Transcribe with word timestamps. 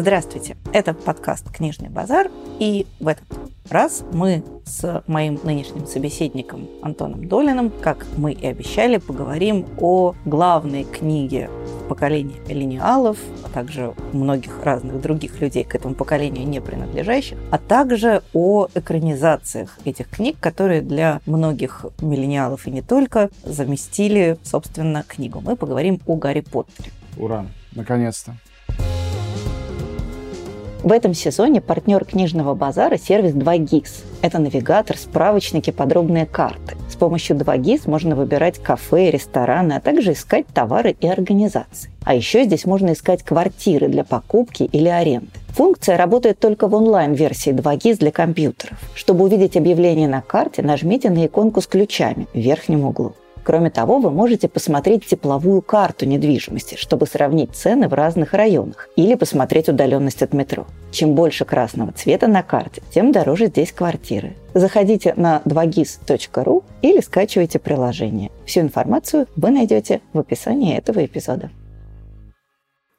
Здравствуйте, 0.00 0.56
это 0.72 0.94
подкаст 0.94 1.50
«Книжный 1.50 1.90
базар», 1.90 2.30
и 2.58 2.86
в 3.00 3.08
этот 3.08 3.26
раз 3.68 4.02
мы 4.14 4.42
с 4.64 5.04
моим 5.06 5.38
нынешним 5.44 5.86
собеседником 5.86 6.70
Антоном 6.80 7.28
Долиным, 7.28 7.68
как 7.68 8.06
мы 8.16 8.32
и 8.32 8.46
обещали, 8.46 8.96
поговорим 8.96 9.66
о 9.78 10.14
главной 10.24 10.84
книге 10.84 11.50
поколения 11.90 12.40
миллениалов, 12.48 13.18
а 13.44 13.50
также 13.50 13.92
многих 14.14 14.64
разных 14.64 15.02
других 15.02 15.38
людей 15.38 15.64
к 15.64 15.74
этому 15.74 15.94
поколению 15.94 16.48
не 16.48 16.62
принадлежащих, 16.62 17.36
а 17.50 17.58
также 17.58 18.22
о 18.32 18.68
экранизациях 18.74 19.78
этих 19.84 20.08
книг, 20.08 20.38
которые 20.40 20.80
для 20.80 21.20
многих 21.26 21.84
миллениалов 22.00 22.66
и 22.66 22.70
не 22.70 22.80
только 22.80 23.28
заместили, 23.44 24.38
собственно, 24.44 25.04
книгу. 25.06 25.42
Мы 25.42 25.56
поговорим 25.56 26.00
о 26.06 26.16
Гарри 26.16 26.40
Поттере. 26.40 26.90
Ура! 27.18 27.44
Наконец-то! 27.72 28.34
В 30.82 30.92
этом 30.92 31.12
сезоне 31.12 31.60
партнер 31.60 32.06
книжного 32.06 32.54
базара– 32.54 32.96
сервис 32.98 33.34
2GIS. 33.34 34.02
Это 34.22 34.38
навигатор, 34.38 34.96
справочники, 34.96 35.70
подробные 35.70 36.24
карты. 36.24 36.74
С 36.88 36.96
помощью 36.96 37.36
2GIS 37.36 37.82
можно 37.84 38.16
выбирать 38.16 38.58
кафе, 38.58 39.10
рестораны, 39.10 39.74
а 39.74 39.80
также 39.80 40.12
искать 40.12 40.46
товары 40.46 40.96
и 40.98 41.06
организации. 41.06 41.90
А 42.02 42.14
еще 42.14 42.44
здесь 42.44 42.64
можно 42.64 42.94
искать 42.94 43.22
квартиры 43.22 43.88
для 43.88 44.04
покупки 44.04 44.62
или 44.62 44.88
аренды. 44.88 45.28
Функция 45.50 45.98
работает 45.98 46.38
только 46.38 46.66
в 46.66 46.74
онлайн-версии 46.74 47.52
2GIS 47.52 47.98
для 47.98 48.10
компьютеров. 48.10 48.78
Чтобы 48.94 49.24
увидеть 49.24 49.58
объявление 49.58 50.08
на 50.08 50.22
карте, 50.22 50.62
нажмите 50.62 51.10
на 51.10 51.26
иконку 51.26 51.60
с 51.60 51.66
ключами 51.66 52.26
в 52.32 52.38
верхнем 52.38 52.86
углу. 52.86 53.12
Кроме 53.42 53.70
того, 53.70 53.98
вы 53.98 54.10
можете 54.10 54.48
посмотреть 54.48 55.06
тепловую 55.06 55.62
карту 55.62 56.06
недвижимости, 56.06 56.76
чтобы 56.76 57.06
сравнить 57.06 57.54
цены 57.54 57.88
в 57.88 57.94
разных 57.94 58.34
районах 58.34 58.88
или 58.96 59.14
посмотреть 59.14 59.68
удаленность 59.68 60.22
от 60.22 60.32
метро. 60.32 60.66
Чем 60.90 61.14
больше 61.14 61.44
красного 61.44 61.92
цвета 61.92 62.26
на 62.26 62.42
карте, 62.42 62.82
тем 62.92 63.12
дороже 63.12 63.46
здесь 63.46 63.72
квартиры. 63.72 64.34
Заходите 64.54 65.14
на 65.16 65.42
2gis.ru 65.44 66.64
или 66.82 67.00
скачивайте 67.00 67.58
приложение. 67.58 68.30
Всю 68.44 68.60
информацию 68.60 69.26
вы 69.36 69.50
найдете 69.50 70.00
в 70.12 70.18
описании 70.18 70.76
этого 70.76 71.04
эпизода. 71.04 71.50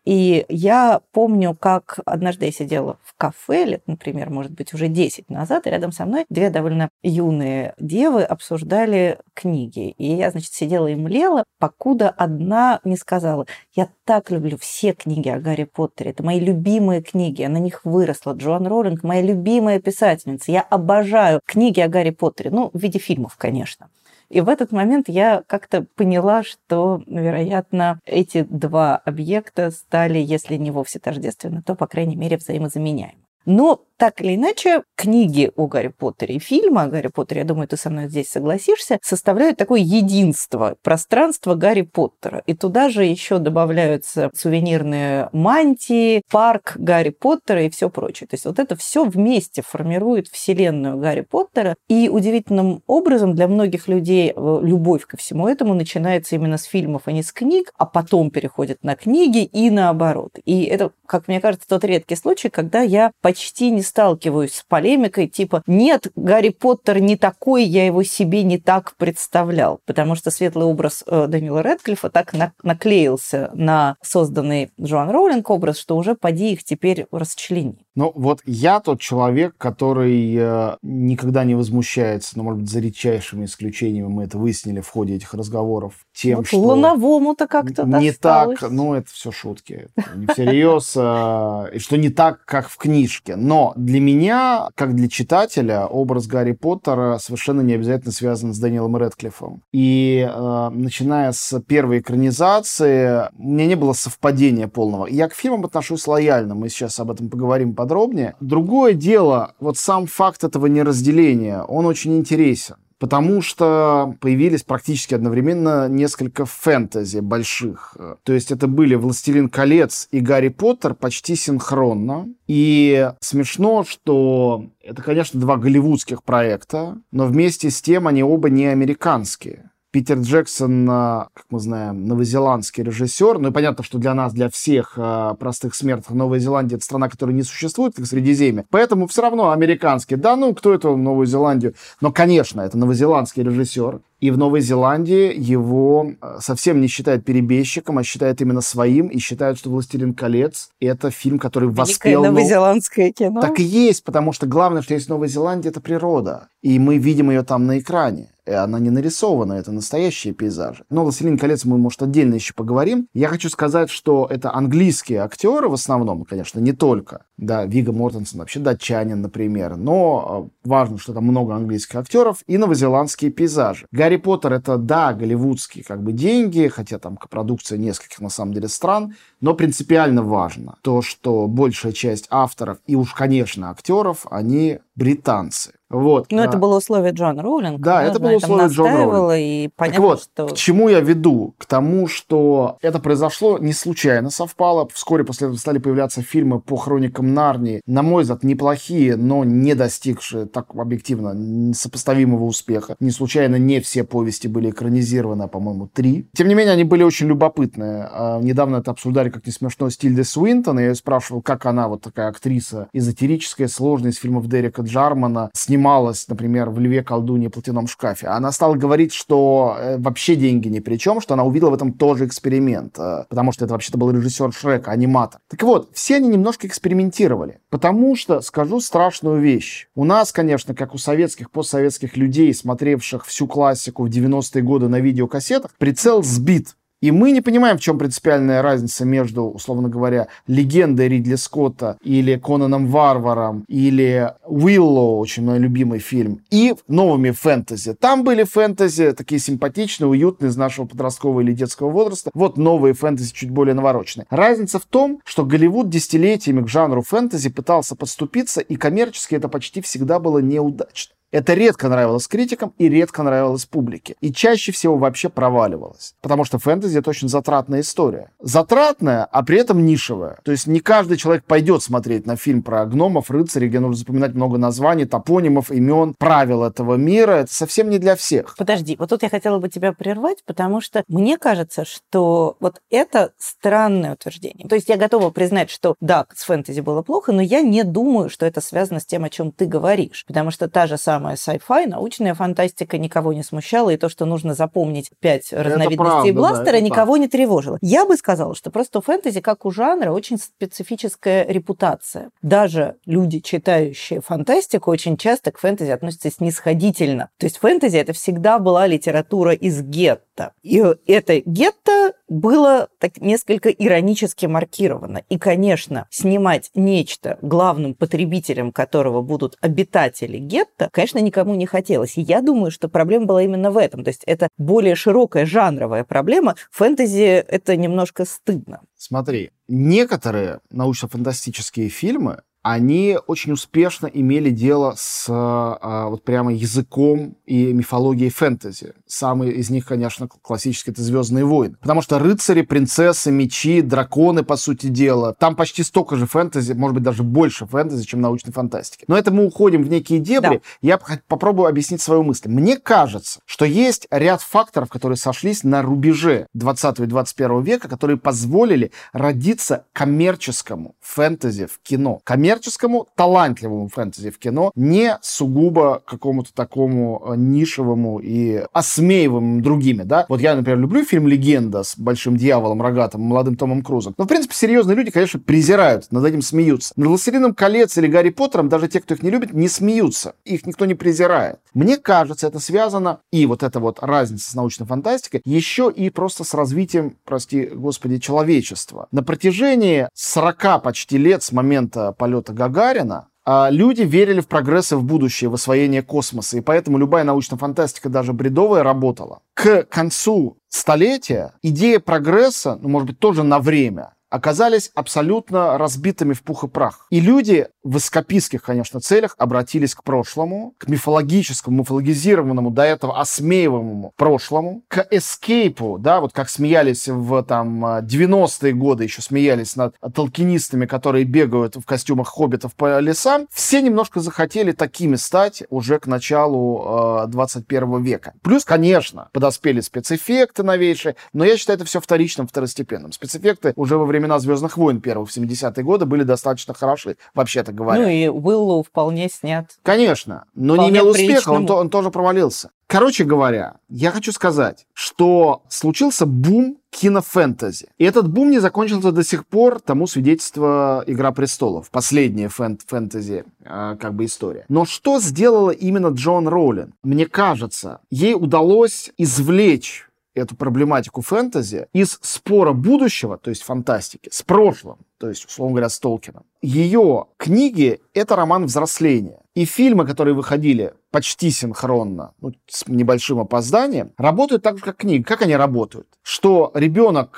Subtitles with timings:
[0.04, 5.30] И я помню, как однажды я сидела в кафе, лет, например, может быть, уже 10
[5.30, 9.92] назад, и рядом со мной две довольно юные девы обсуждали книги.
[9.92, 15.30] И я, значит, сидела и млела, покуда одна не сказала, я так люблю все книги
[15.30, 18.34] о Гарри Поттере, это мои любимые книги, я на них выросла.
[18.34, 23.36] Джоан Роллинг моя любимая писательница, я обожаю книги о Гарри Поттере, ну, в виде фильмов,
[23.38, 23.90] конечно.
[24.32, 30.72] И в этот момент я как-то поняла, что, вероятно, эти два объекта стали, если не
[30.72, 33.22] вовсе тождественны, то, по крайней мере, взаимозаменяемы.
[33.46, 37.68] Но так или иначе, книги о Гарри Поттере и фильмы о Гарри Поттере, я думаю,
[37.68, 42.42] ты со мной здесь согласишься, составляют такое единство, пространство Гарри Поттера.
[42.48, 48.28] И туда же еще добавляются сувенирные мантии, парк Гарри Поттера и все прочее.
[48.28, 51.76] То есть вот это все вместе формирует вселенную Гарри Поттера.
[51.88, 57.04] И удивительным образом для многих людей э, любовь ко всему этому начинается именно с фильмов,
[57.06, 60.40] а не с книг, а потом переходит на книги и наоборот.
[60.44, 65.28] И это, как мне кажется, тот редкий случай, когда я почти не сталкиваюсь с полемикой
[65.28, 70.66] типа «Нет, Гарри Поттер не такой, я его себе не так представлял», потому что светлый
[70.66, 76.64] образ э, Дэниела Рэдклиффа так наклеился на созданный Джоан Роулинг образ, что уже поди их
[76.64, 77.86] теперь расчлени.
[77.96, 83.46] Ну, вот я тот человек, который э, никогда не возмущается, но, может быть, за редчайшими
[83.46, 86.58] исключениями мы это выяснили в ходе этих разговоров, тем, вот что...
[86.58, 88.60] Луновому-то как-то Не досталось.
[88.60, 89.90] так, ну, это все шутки.
[89.96, 93.36] Это не всерьез, э, и что не так, как в книжке.
[93.36, 98.96] Но для меня, как для читателя, образ Гарри Поттера совершенно не обязательно связан с Дэниелом
[98.96, 99.64] Рэдклиффом.
[99.74, 105.08] И э, начиная с первой экранизации, у меня не было совпадения полного.
[105.08, 108.36] Я к фильмам отношусь лояльно, мы сейчас об этом поговорим подробнее.
[108.40, 115.90] Другое дело, вот сам факт этого неразделения, он очень интересен потому что появились практически одновременно
[115.90, 117.98] несколько фэнтези больших.
[118.22, 122.28] То есть это были «Властелин колец» и «Гарри Поттер» почти синхронно.
[122.46, 128.68] И смешно, что это, конечно, два голливудских проекта, но вместе с тем они оба не
[128.68, 129.71] американские.
[129.92, 133.40] Питер Джексон, а, как мы знаем, новозеландский режиссер.
[133.40, 137.10] Ну и понятно, что для нас, для всех а, простых смертных, Новая Зеландия— это страна,
[137.10, 138.66] которая не существует, как Средиземье.
[138.70, 140.16] Поэтому все равно американский.
[140.16, 141.76] Да, ну, кто это в Новую Зеландию?
[142.00, 144.00] Но, конечно, это новозеландский режиссер.
[144.22, 149.20] И в Новой Зеландии его а, совсем не считают перебежчиком, а считают именно своим и
[149.20, 152.24] считают, что «Властелин колец»— это фильм, который Великое воспел...
[152.24, 153.42] новозеландское кино.
[153.42, 156.48] Так и есть, потому что главное, что есть в Новой Зеландии, это природа.
[156.62, 160.84] И мы видим ее там на экране она не нарисована, это настоящие пейзажи.
[160.90, 163.08] Но «Властелин колец» мы, может, отдельно еще поговорим.
[163.14, 167.26] Я хочу сказать, что это английские актеры в основном, конечно, не только.
[167.38, 169.76] Да, Вига Мортенсон вообще датчанин, например.
[169.76, 173.88] Но а, важно, что там много английских актеров и новозеландские пейзажи.
[173.92, 178.68] Гарри Поттер— это, да, голливудские как бы деньги, хотя там продукция нескольких, на самом деле,
[178.68, 185.74] стран, но принципиально важно то, что большая часть авторов и уж, конечно, актеров, они британцы.
[185.92, 186.28] Вот.
[186.32, 187.82] Ну, это было условие Джона Роулинг.
[187.82, 189.34] Да, это было условие Джона Роулинг.
[189.38, 190.48] И понятно, так вот, что...
[190.48, 191.54] к чему я веду?
[191.58, 194.88] К тому, что это произошло не случайно совпало.
[194.94, 197.82] Вскоре после этого стали появляться фильмы по хроникам Нарнии.
[197.86, 202.96] На мой взгляд, неплохие, но не достигшие так объективно сопоставимого успеха.
[203.00, 206.30] Не случайно не все повести были экранизированы, а, по-моему, три.
[206.34, 208.08] Тем не менее, они были очень любопытные.
[208.10, 210.80] А, недавно это обсуждали, как не смешно, Стильда Суинтон.
[210.80, 216.28] Я ее спрашивал, как она, вот такая актриса эзотерическая, сложная из фильмов Дерека Джармана снималась,
[216.28, 218.28] например, в «Льве, колдуне и платяном шкафе.
[218.28, 221.94] Она стала говорить, что э, вообще деньги ни при чем, что она увидела в этом
[221.94, 225.40] тоже эксперимент, э, потому что это вообще-то был режиссер Шрека, аниматор.
[225.50, 230.94] Так вот, все они немножко экспериментировали, потому что, скажу страшную вещь, у нас, конечно, как
[230.94, 236.76] у советских, постсоветских людей, смотревших всю классику в 90-е годы на видеокассетах, прицел сбит.
[237.02, 242.36] И мы не понимаем, в чем принципиальная разница между, условно говоря, легендой Ридли Скотта или
[242.36, 247.96] Конаном Варваром или Уиллоу, очень мой любимый фильм, и новыми фэнтези.
[247.96, 252.30] Там были фэнтези такие симпатичные, уютные из нашего подросткового или детского возраста.
[252.36, 254.28] Вот новые фэнтези чуть более навороченные.
[254.30, 259.82] Разница в том, что Голливуд десятилетиями к жанру фэнтези пытался подступиться, и коммерчески это почти
[259.82, 261.16] всегда было неудачно.
[261.32, 264.16] Это редко нравилось критикам и редко нравилось публике.
[264.20, 266.14] И чаще всего вообще проваливалось.
[266.22, 268.32] Потому что фэнтези— это очень затратная история.
[268.40, 270.40] Затратная, а при этом нишевая.
[270.44, 274.34] То есть не каждый человек пойдет смотреть на фильм про гномов, рыцарей, где нужно запоминать
[274.34, 277.32] много названий, топонимов, имен, правил этого мира.
[277.32, 278.56] Это совсем не для всех.
[278.58, 283.32] Подожди, вот тут я хотела бы тебя прервать, потому что мне кажется, что вот это
[283.38, 284.68] странное утверждение.
[284.68, 288.30] То есть я готова признать, что да, с фэнтези было плохо, но я не думаю,
[288.30, 290.26] что это связано с тем, о чем ты говоришь.
[290.28, 294.26] Потому что та же самая самая sci-fi, научная фантастика никого не смущала, и то, что
[294.26, 297.22] нужно запомнить пять разновидностей правда, бластера, да, никого так.
[297.22, 297.78] не тревожило.
[297.82, 302.32] Я бы сказала, что просто у фэнтези, как у жанра, очень специфическая репутация.
[302.42, 307.30] Даже люди, читающие фантастику, очень часто к фэнтези относятся снисходительно.
[307.38, 310.26] То есть фэнтези это всегда была литература из гетто.
[310.64, 315.24] И это гетто было так несколько иронически маркировано.
[315.30, 322.18] И, конечно, снимать нечто, главным потребителем которого будут обитатели гетто, конечно, никому не хотелось.
[322.18, 324.04] И я думаю, что проблема была именно в этом.
[324.04, 326.56] То есть это более широкая жанровая проблема.
[326.72, 328.82] Фэнтези— это немножко стыдно.
[328.98, 337.74] Смотри, некоторые научно-фантастические фильмы они очень успешно имели дело с а, вот прямо языком и
[337.74, 338.94] мифологией фэнтези.
[339.08, 341.76] Самый из них, конечно, классический это «Звездные войны».
[341.80, 345.34] Потому что рыцари, принцессы, мечи, драконы, по сути дела.
[345.34, 349.06] Там почти столько же фэнтези, может быть, даже больше фэнтези, чем научной фантастики.
[349.08, 350.58] Но это мы уходим в некие дебри.
[350.58, 350.62] Да.
[350.82, 350.98] Я
[351.28, 352.48] попробую объяснить свою мысль.
[352.48, 358.18] Мне кажется, что есть ряд факторов, которые сошлись на рубеже 20 и 21 века, которые
[358.18, 362.22] позволили родиться коммерческому фэнтези в кино.
[362.24, 370.04] Коммер коммерческому, талантливому фэнтези в кино, не сугубо какому-то такому э, нишевому и осмеиваемому другими,
[370.04, 370.26] да.
[370.28, 374.16] Вот я, например, люблю фильм «Легенда» с большим дьяволом рогатым, молодым Томом Крузом.
[374.18, 376.94] Но, в принципе, серьезные люди, конечно, презирают, над этим смеются.
[376.98, 380.36] Над «Властелином колец» или «Гарри Поттером» даже те, кто их не любит, не смеются.
[380.44, 381.60] Их никто не презирает.
[381.74, 386.44] Мне кажется, это связано, и вот эта вот разница с научной фантастикой, еще и просто
[386.44, 389.08] с развитием, прости господи, человечества.
[389.12, 394.92] На протяжении 40 почти лет с момента полета полета Гагарина, а люди верили в прогресс
[394.92, 399.42] и в будущее, в освоение космоса, и поэтому любая научная фантастика, даже бредовая, работала.
[399.54, 406.44] К концу столетия идея прогресса, ну, может быть, тоже на время, оказались абсолютно разбитыми в
[406.44, 407.08] пух и прах.
[407.10, 414.14] И люди в эскапистских, конечно, целях обратились к прошлому, к мифологическому, мифологизированному, до этого осмеиваемому
[414.16, 420.86] прошлому, к эскейпу, да, вот как смеялись в там 90-е годы, еще смеялись над толкинистами,
[420.86, 423.48] которые бегают в костюмах хоббитов по лесам.
[423.52, 428.34] Все немножко захотели такими стать уже к началу э, 21 века.
[428.42, 433.12] Плюс, конечно, подоспели спецэффекты новейшие, но я считаю это все вторичным, второстепенным.
[433.12, 438.02] Спецэффекты уже во времена «Звездных войн» первых в 70-е годы были достаточно хороши, вообще-то говоря.
[438.02, 439.68] Ну и Уиллоу вполне снят.
[439.84, 442.72] Конечно, но не имел успеха, он, он тоже провалился.
[442.88, 447.88] Короче говоря, я хочу сказать, что случился бум кинофэнтези.
[447.98, 453.46] И этот бум не закончился до сих пор, тому свидетельство «Игра престолов», последняя фэн фэнтези
[453.64, 454.66] э, как бы история.
[454.68, 456.94] Но что сделала именно Джон Роулин?
[457.02, 464.42] Мне кажется, ей удалось извлечь эту проблематику фэнтези из спора будущего, то есть фантастики, с
[464.42, 466.44] прошлым, то есть, условно говоря, с Толкином.
[466.62, 469.40] Ее книги— это роман взросления.
[469.54, 475.24] И фильмы, которые выходили почти синхронно, ну, с небольшим опозданием, работают так же, как книги.
[475.24, 476.08] Как они работают?
[476.24, 477.38] Что ребенок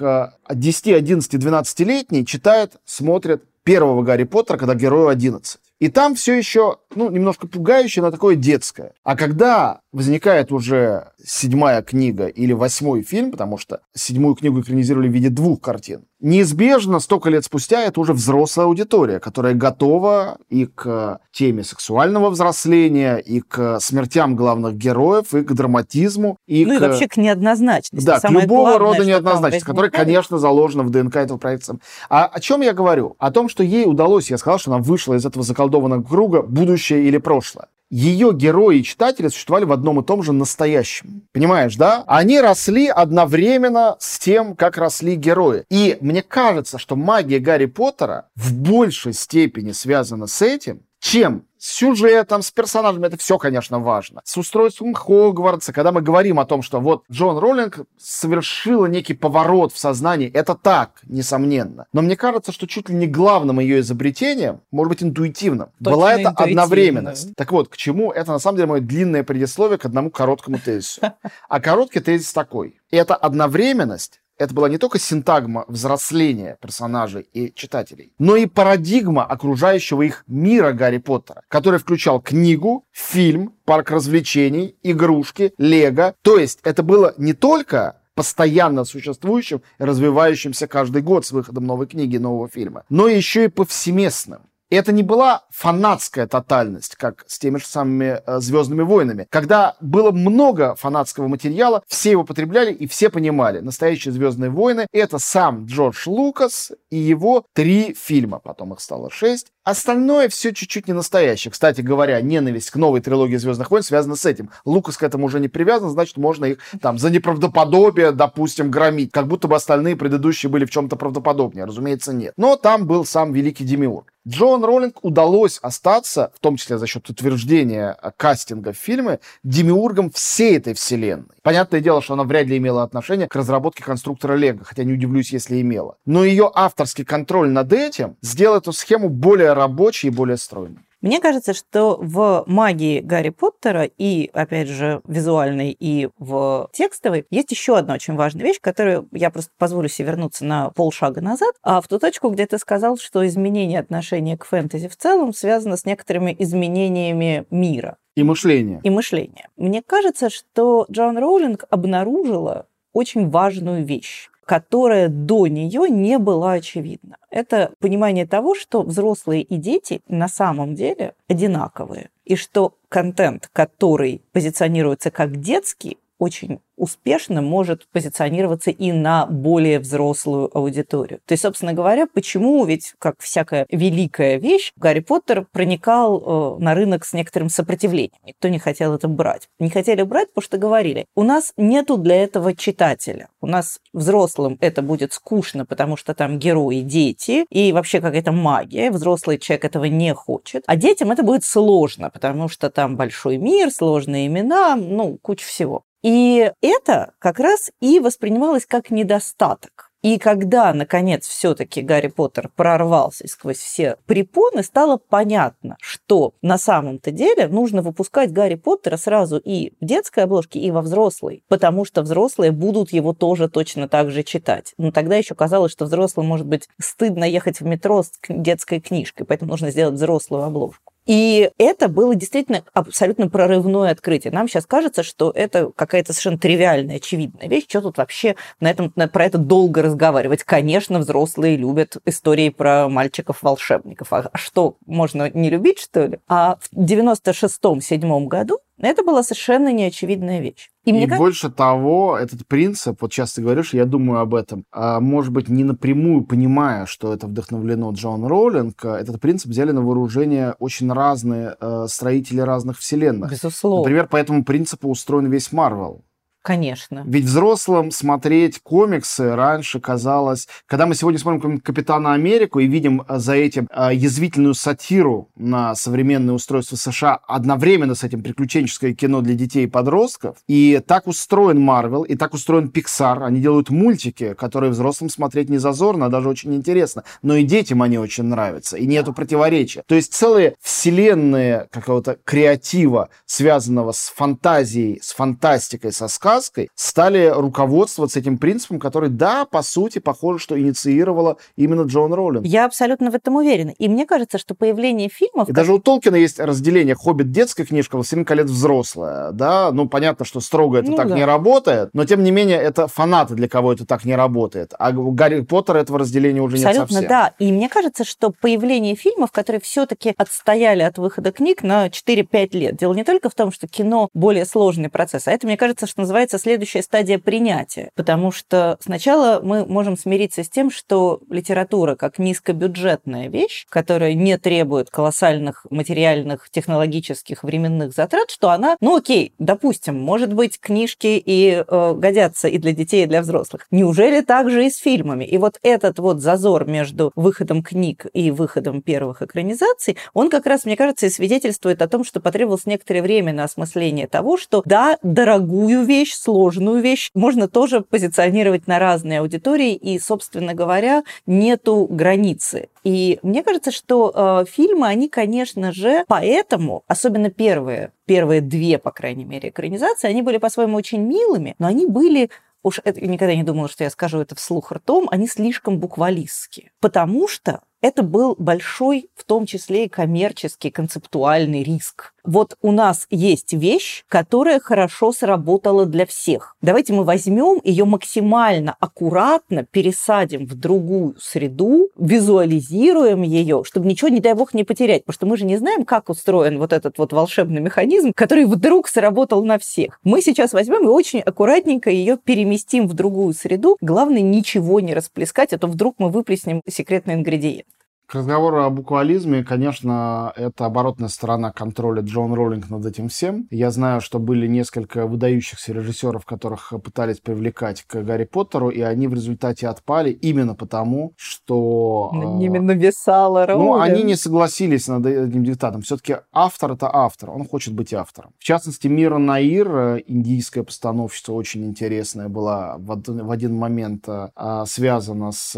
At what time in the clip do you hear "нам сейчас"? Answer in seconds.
234.32-234.66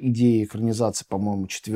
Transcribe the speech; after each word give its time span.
идеей 0.00 0.46
экранизации, 0.46 1.06
по-моему, 1.08 1.46
четвертого 1.46 1.75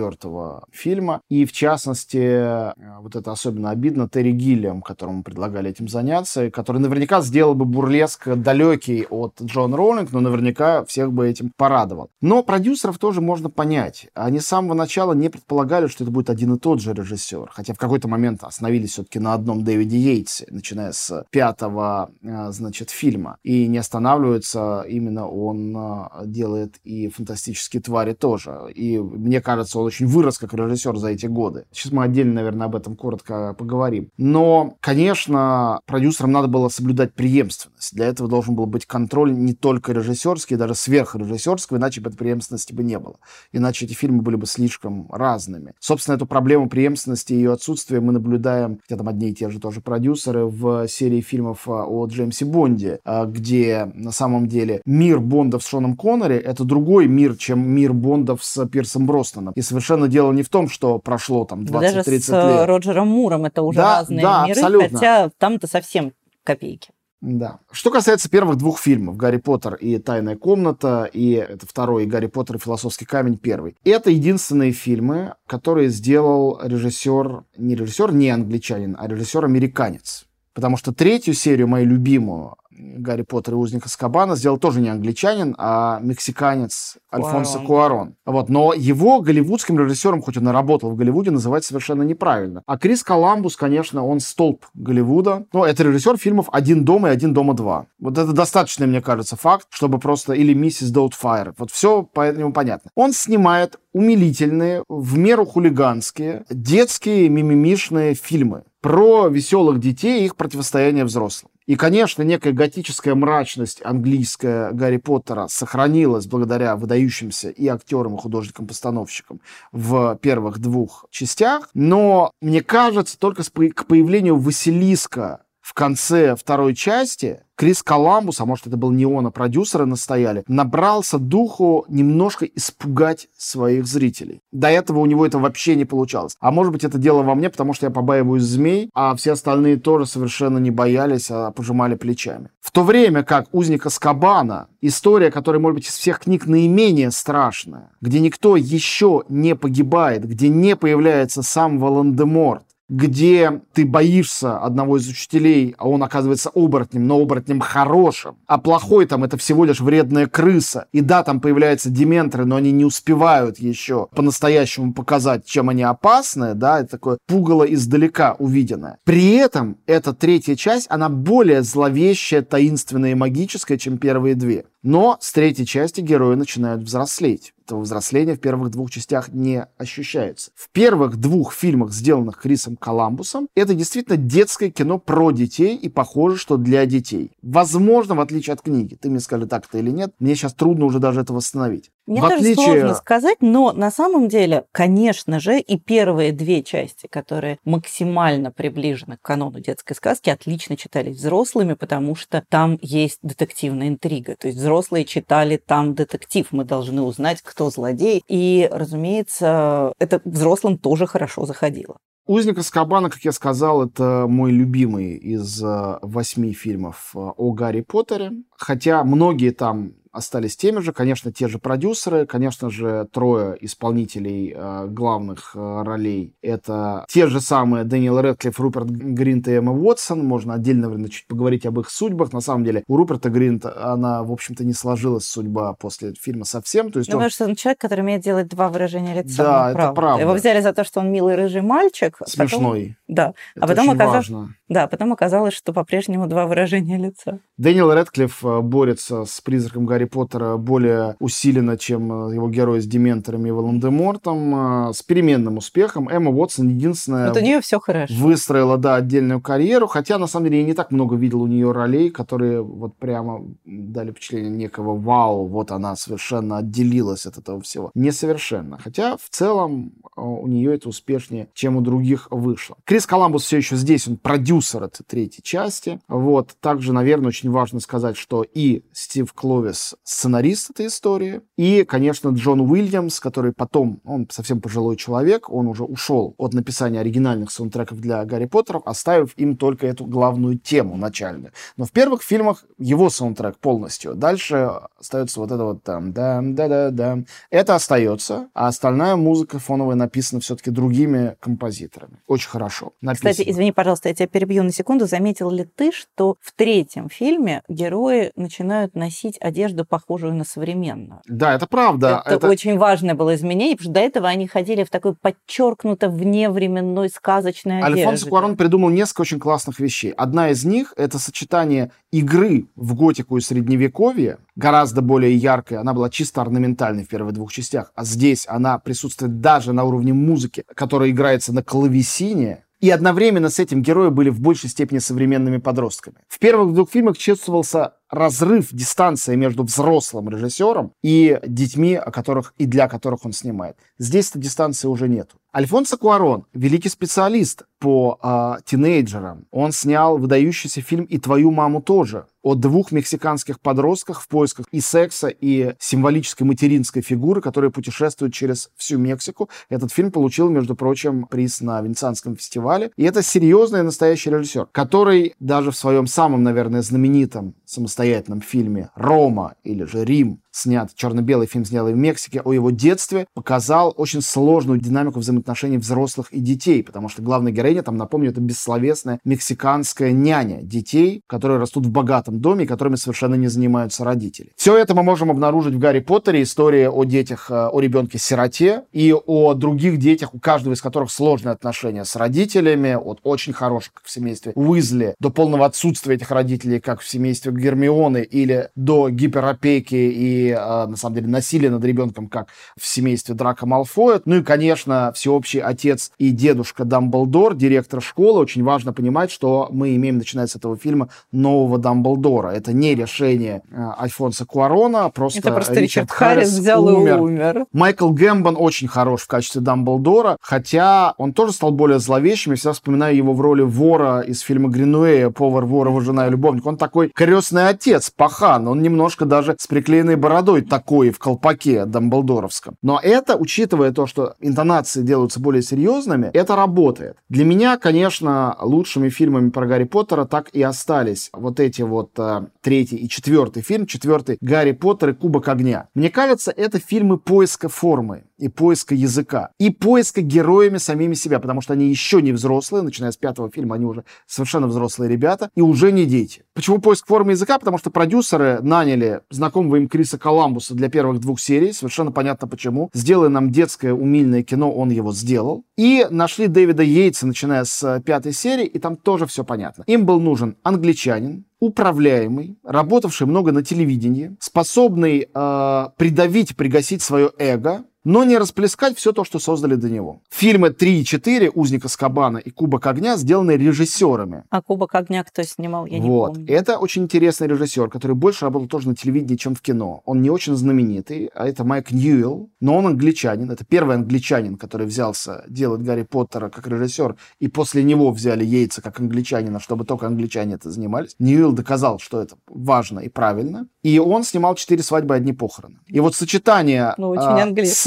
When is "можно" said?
13.20-13.50, 230.24-230.54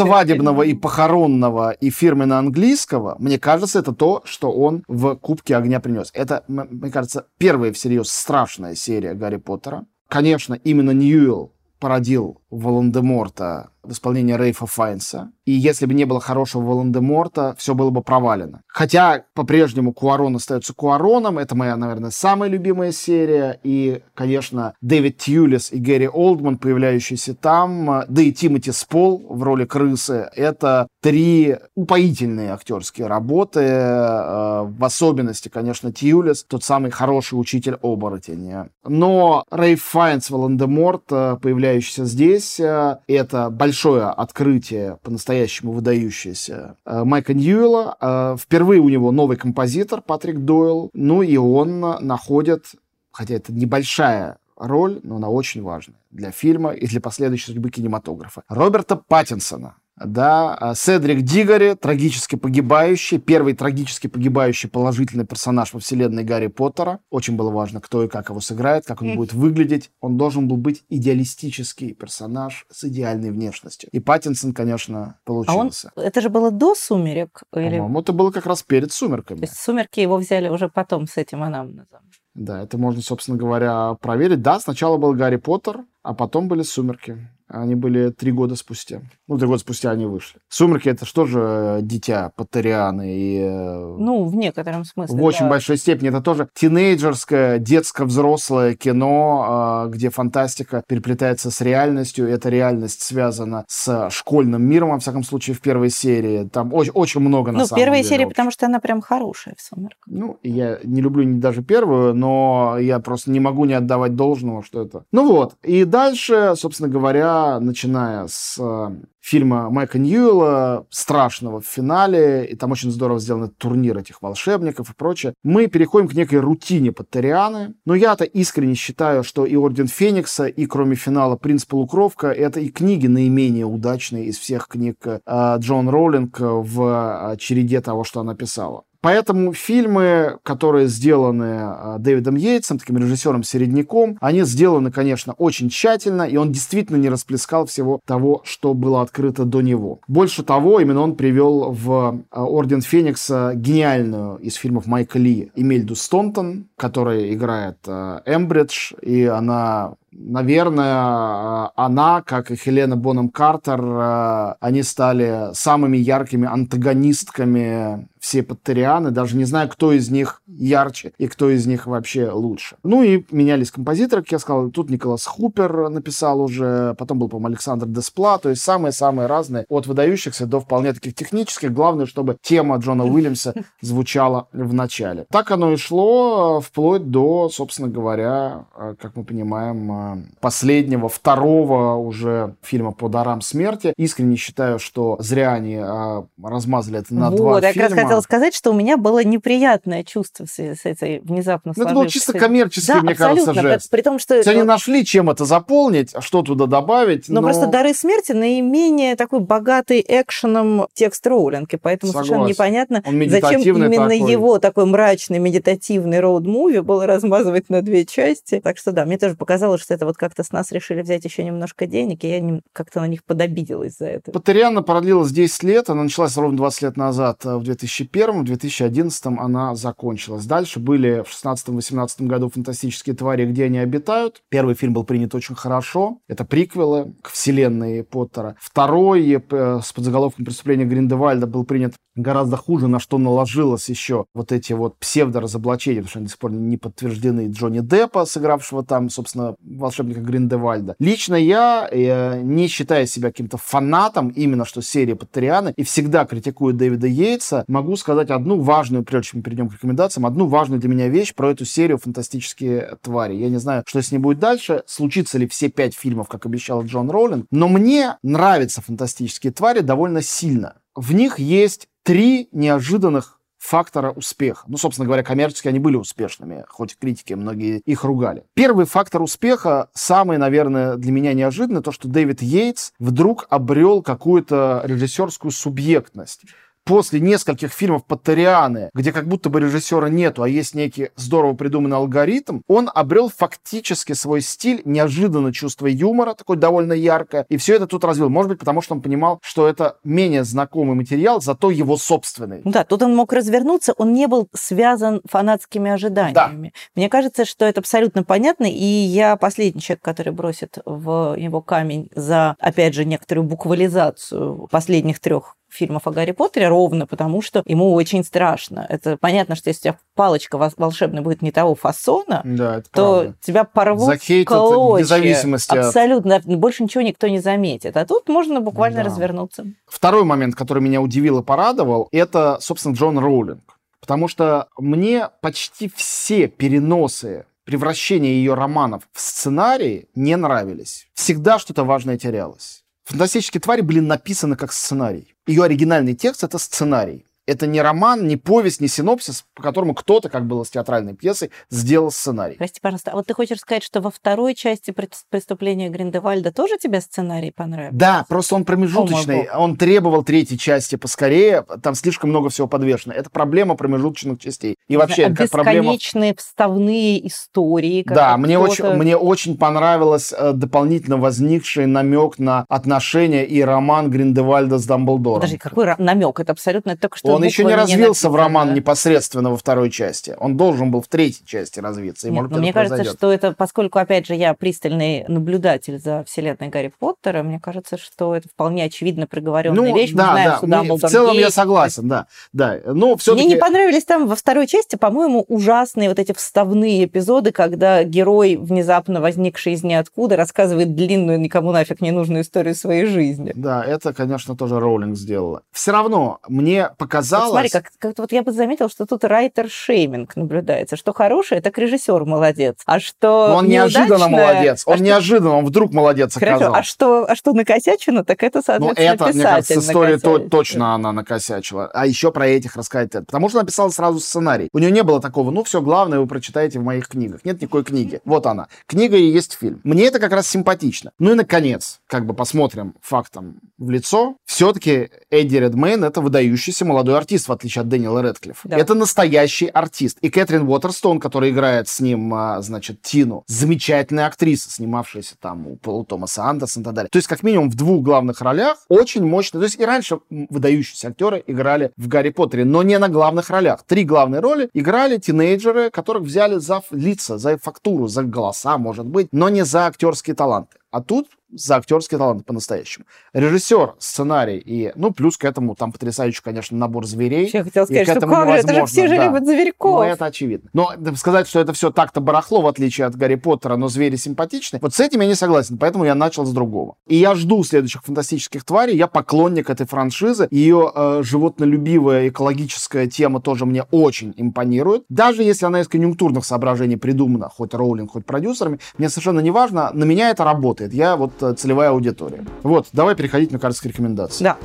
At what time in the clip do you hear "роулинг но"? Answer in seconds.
267.09-267.67